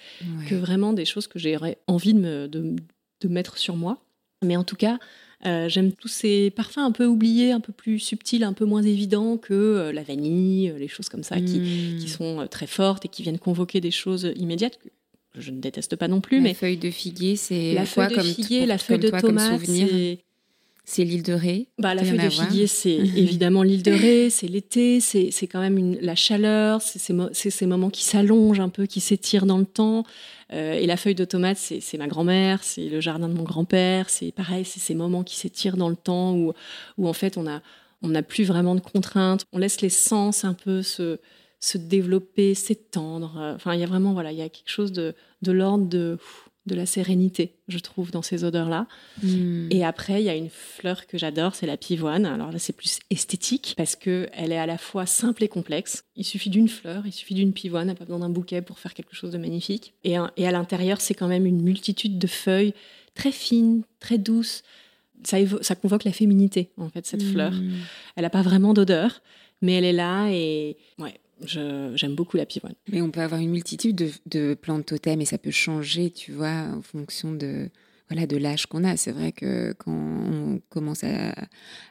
que 0.48 0.54
vraiment 0.54 0.92
des 0.92 1.04
choses 1.04 1.26
que 1.26 1.38
j'aurais 1.38 1.78
envie 1.86 2.14
de, 2.14 2.20
me, 2.20 2.48
de, 2.48 2.76
de 3.20 3.28
mettre 3.28 3.58
sur 3.58 3.76
moi. 3.76 4.04
Mais 4.42 4.56
en 4.56 4.64
tout 4.64 4.76
cas, 4.76 4.98
Euh, 5.46 5.68
j'aime 5.68 5.92
tous 5.92 6.08
ces 6.08 6.50
parfums 6.50 6.78
un 6.78 6.90
peu 6.92 7.04
oubliés, 7.06 7.52
un 7.52 7.60
peu 7.60 7.72
plus 7.72 7.98
subtils, 7.98 8.44
un 8.44 8.52
peu 8.54 8.64
moins 8.64 8.82
évidents 8.82 9.36
que 9.36 9.52
euh, 9.52 9.92
la 9.92 10.02
vanille, 10.02 10.72
les 10.78 10.88
choses 10.88 11.08
comme 11.08 11.22
ça, 11.22 11.40
qui, 11.40 11.58
Hmm. 11.60 11.98
qui 11.98 12.08
sont 12.08 12.46
très 12.50 12.66
fortes 12.66 13.04
et 13.04 13.08
qui 13.08 13.22
viennent 13.22 13.38
convoquer 13.38 13.80
des 13.80 13.90
choses 13.90 14.32
immédiates 14.36 14.78
que 14.78 14.88
je 15.40 15.50
ne 15.50 15.60
déteste 15.60 15.96
pas 15.96 16.08
non 16.08 16.20
plus. 16.20 16.38
La 16.38 16.42
mais 16.44 16.54
feuille 16.54 16.76
de 16.78 16.90
figuier, 16.90 17.36
c'est 17.36 17.74
la 17.74 17.84
quoi 17.86 18.06
feuille 18.06 18.16
de 18.16 18.22
comme 18.22 18.30
figuier, 18.30 18.66
la 18.66 18.78
feuille 18.78 18.98
de 18.98 19.10
tomate, 19.10 19.60
c'est 20.84 21.04
l'île 21.04 21.22
de 21.22 21.32
Ré. 21.32 21.66
bah, 21.78 21.94
la 21.94 22.04
feuille 22.04 22.18
de 22.18 22.28
figuier, 22.28 22.66
c'est 22.68 22.94
évidemment 22.96 23.62
l'île 23.62 23.82
de 23.82 23.90
Ré, 23.92 24.30
c'est 24.30 24.46
l'été, 24.48 25.00
c'est 25.00 25.46
quand 25.46 25.60
même 25.60 25.78
une- 25.78 25.98
la 26.00 26.14
chaleur, 26.14 26.82
c'est 26.82 26.98
ces, 26.98 27.66
moments 27.66 27.90
qui 27.90 28.04
s'allongent 28.04 28.60
un 28.60 28.68
peu, 28.68 28.86
qui 28.86 29.00
s'étirent 29.00 29.46
dans 29.46 29.58
le 29.58 29.64
temps. 29.64 30.04
Euh, 30.52 30.74
et 30.74 30.86
la 30.86 30.96
feuille 30.98 31.14
de 31.14 31.24
tomate, 31.24 31.56
c'est 31.56 31.98
ma 31.98 32.06
grand-mère, 32.06 32.62
c'est 32.62 32.88
le 32.88 33.00
jardin 33.00 33.28
de 33.28 33.34
mon 33.34 33.44
grand-père, 33.44 34.10
c'est 34.10 34.30
pareil, 34.30 34.64
c'est 34.64 34.80
ces 34.80 34.94
moments 34.94 35.22
qui 35.24 35.36
s'étirent 35.36 35.78
dans 35.78 35.88
le 35.88 35.96
temps 35.96 36.34
où, 36.34 36.52
où 36.98 37.08
en 37.08 37.14
fait 37.14 37.38
on 37.38 37.46
a 37.46 37.62
on 38.02 38.08
n'a 38.08 38.22
plus 38.22 38.44
vraiment 38.44 38.74
de 38.74 38.80
contraintes, 38.80 39.46
on 39.54 39.58
laisse 39.58 39.80
les 39.80 39.88
sens 39.88 40.44
un 40.44 40.52
peu 40.52 40.82
se, 40.82 41.18
se 41.58 41.78
développer, 41.78 42.54
s'étendre. 42.54 43.54
Enfin, 43.56 43.72
il 43.72 43.80
y 43.80 43.82
a 43.82 43.86
vraiment 43.86 44.12
voilà, 44.12 44.30
il 44.30 44.36
y 44.36 44.42
a 44.42 44.48
quelque 44.50 44.68
chose 44.68 44.92
de, 44.92 45.14
de 45.40 45.52
l'ordre 45.52 45.86
de, 45.86 46.18
de 46.66 46.74
la 46.74 46.86
sérénité, 46.86 47.56
je 47.68 47.78
trouve, 47.78 48.10
dans 48.10 48.22
ces 48.22 48.44
odeurs-là. 48.44 48.86
Hmm. 49.22 49.68
Et 49.70 49.84
après, 49.84 50.22
il 50.22 50.24
y 50.24 50.30
a 50.30 50.34
une 50.34 50.48
fleur 50.48 51.06
que 51.06 51.18
j'adore, 51.18 51.54
c'est 51.54 51.66
la 51.66 51.76
pivoine. 51.76 52.24
Alors 52.24 52.52
là, 52.52 52.58
c'est 52.58 52.72
plus 52.72 53.00
esthétique 53.10 53.74
parce 53.76 53.96
que 53.96 54.28
elle 54.32 54.50
est 54.50 54.58
à 54.58 54.66
la 54.66 54.78
fois 54.78 55.04
simple 55.04 55.44
et 55.44 55.48
complexe. 55.48 56.04
Il 56.16 56.24
suffit 56.24 56.48
d'une 56.48 56.68
fleur, 56.68 57.06
il 57.06 57.12
suffit 57.12 57.34
d'une 57.34 57.52
pivoine, 57.52 57.88
n'a 57.88 57.94
pas 57.94 58.04
besoin 58.04 58.20
d'un 58.20 58.30
bouquet 58.30 58.62
pour 58.62 58.78
faire 58.78 58.94
quelque 58.94 59.14
chose 59.14 59.30
de 59.30 59.38
magnifique. 59.38 59.92
Et, 60.04 60.16
à 60.16 60.30
l'intérieur, 60.36 61.00
c'est 61.00 61.14
quand 61.14 61.28
même 61.28 61.44
une 61.44 61.62
multitude 61.62 62.18
de 62.18 62.26
feuilles 62.26 62.74
très 63.14 63.32
fines, 63.32 63.82
très 64.00 64.16
douces. 64.16 64.62
Ça, 65.22 65.38
ça 65.60 65.74
convoque 65.74 66.04
la 66.04 66.12
féminité, 66.12 66.70
en 66.76 66.88
fait, 66.88 67.06
cette 67.06 67.22
fleur. 67.22 67.52
Hmm. 67.52 67.72
Elle 68.16 68.22
n'a 68.22 68.30
pas 68.30 68.42
vraiment 68.42 68.72
d'odeur, 68.72 69.20
mais 69.60 69.74
elle 69.74 69.84
est 69.84 69.92
là 69.92 70.28
et 70.30 70.76
ouais, 70.98 71.14
j'aime 71.44 72.14
beaucoup 72.14 72.36
la 72.36 72.46
pivoine. 72.46 72.74
Mais 72.90 73.00
on 73.02 73.10
peut 73.10 73.20
avoir 73.20 73.40
une 73.40 73.50
multitude 73.50 73.96
de, 73.96 74.10
de 74.26 74.54
plantes 74.54 74.86
totems 74.86 75.20
et 75.20 75.24
ça 75.24 75.38
peut 75.38 75.50
changer, 75.50 76.10
tu 76.10 76.32
vois, 76.32 76.68
en 76.76 76.82
fonction 76.82 77.32
de 77.32 77.68
voilà 78.10 78.26
de 78.26 78.36
l'âge 78.36 78.66
qu'on 78.66 78.84
a. 78.84 78.98
C'est 78.98 79.12
vrai 79.12 79.32
que 79.32 79.72
quand 79.72 79.90
on 79.92 80.60
commence 80.68 81.04
à, 81.04 81.34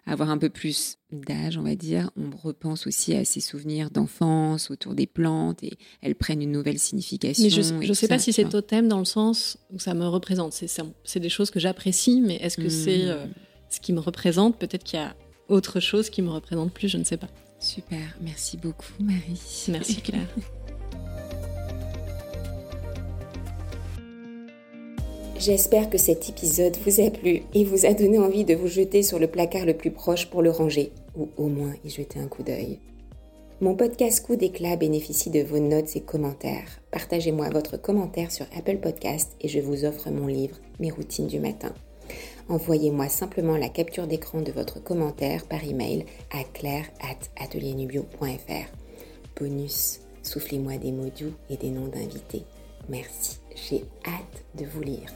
avoir 0.05 0.29
un 0.29 0.37
peu 0.37 0.49
plus 0.49 0.97
d'âge, 1.11 1.57
on 1.57 1.63
va 1.63 1.75
dire, 1.75 2.11
on 2.15 2.29
repense 2.35 2.85
aussi 2.85 3.15
à 3.15 3.25
ses 3.25 3.39
souvenirs 3.39 3.89
d'enfance 3.89 4.69
autour 4.69 4.93
des 4.93 5.07
plantes 5.07 5.63
et 5.63 5.73
elles 6.01 6.13
prennent 6.15 6.41
une 6.43 6.51
nouvelle 6.51 6.77
signification. 6.77 7.43
Mais 7.43 7.49
je 7.49 7.61
ne 7.89 7.93
sais 7.93 8.07
pas 8.07 8.19
ça, 8.19 8.25
si 8.25 8.33
c'est 8.33 8.47
totem 8.47 8.87
dans 8.87 8.99
le 8.99 9.05
sens 9.05 9.57
où 9.71 9.79
ça 9.79 9.95
me 9.95 10.05
représente. 10.05 10.53
C'est- 10.53 10.67
C'est 10.67 10.83
c'est 11.03 11.19
des 11.19 11.29
choses 11.29 11.49
que 11.49 11.59
j'apprécie, 11.59 12.21
mais 12.21 12.35
est-ce 12.35 12.57
que 12.57 12.69
c'est 12.69 13.05
Hmm. 13.05 13.09
euh, 13.09 13.25
ce 13.69 13.79
qui 13.79 13.91
me 13.91 13.99
représente? 13.99 14.57
Peut-être 14.59 14.83
qu'il 14.83 14.99
y 14.99 15.01
a 15.03 15.15
autre 15.49 15.79
chose 15.79 16.09
qui 16.11 16.21
me 16.21 16.29
représente 16.29 16.71
plus, 16.73 16.87
je 16.89 16.97
ne 16.97 17.03
sais 17.03 17.17
pas. 17.17 17.29
Super, 17.63 18.17
merci 18.19 18.57
beaucoup 18.57 18.91
Marie. 18.99 19.65
Merci 19.69 20.01
Claire. 20.01 20.27
J'espère 25.39 25.89
que 25.89 25.97
cet 25.97 26.27
épisode 26.29 26.75
vous 26.85 26.99
a 26.99 27.09
plu 27.09 27.43
et 27.53 27.63
vous 27.63 27.85
a 27.85 27.93
donné 27.93 28.19
envie 28.19 28.43
de 28.43 28.53
vous 28.53 28.67
jeter 28.67 29.01
sur 29.01 29.17
le 29.17 29.27
placard 29.27 29.65
le 29.65 29.77
plus 29.77 29.91
proche 29.91 30.29
pour 30.29 30.41
le 30.41 30.51
ranger, 30.51 30.91
ou 31.15 31.29
au 31.37 31.47
moins 31.47 31.73
y 31.85 31.89
jeter 31.89 32.19
un 32.19 32.27
coup 32.27 32.43
d'œil. 32.43 32.79
Mon 33.61 33.75
podcast 33.75 34.25
Coup 34.25 34.35
d'éclat 34.35 34.75
bénéficie 34.75 35.29
de 35.29 35.41
vos 35.41 35.59
notes 35.59 35.95
et 35.95 36.01
commentaires. 36.01 36.81
Partagez-moi 36.91 37.49
votre 37.49 37.77
commentaire 37.77 38.31
sur 38.31 38.45
Apple 38.57 38.79
Podcast 38.79 39.37
et 39.39 39.47
je 39.47 39.61
vous 39.61 39.85
offre 39.85 40.09
mon 40.11 40.27
livre 40.27 40.57
Mes 40.81 40.91
routines 40.91 41.27
du 41.27 41.39
matin. 41.39 41.73
Envoyez-moi 42.49 43.07
simplement 43.07 43.55
la 43.57 43.69
capture 43.69 44.05
d'écran 44.05 44.41
de 44.41 44.51
votre 44.51 44.83
commentaire 44.83 45.45
par 45.45 45.63
email 45.63 46.05
à 46.31 46.43
claire@atelierNubio.fr. 46.43 48.67
Bonus, 49.39 50.01
soufflez-moi 50.21 50.77
des 50.77 50.91
mots 50.91 51.09
doux 51.17 51.33
et 51.49 51.57
des 51.57 51.69
noms 51.69 51.87
d'invités. 51.87 52.43
Merci, 52.89 53.39
j'ai 53.55 53.85
hâte 54.05 54.43
de 54.55 54.65
vous 54.65 54.81
lire. 54.81 55.09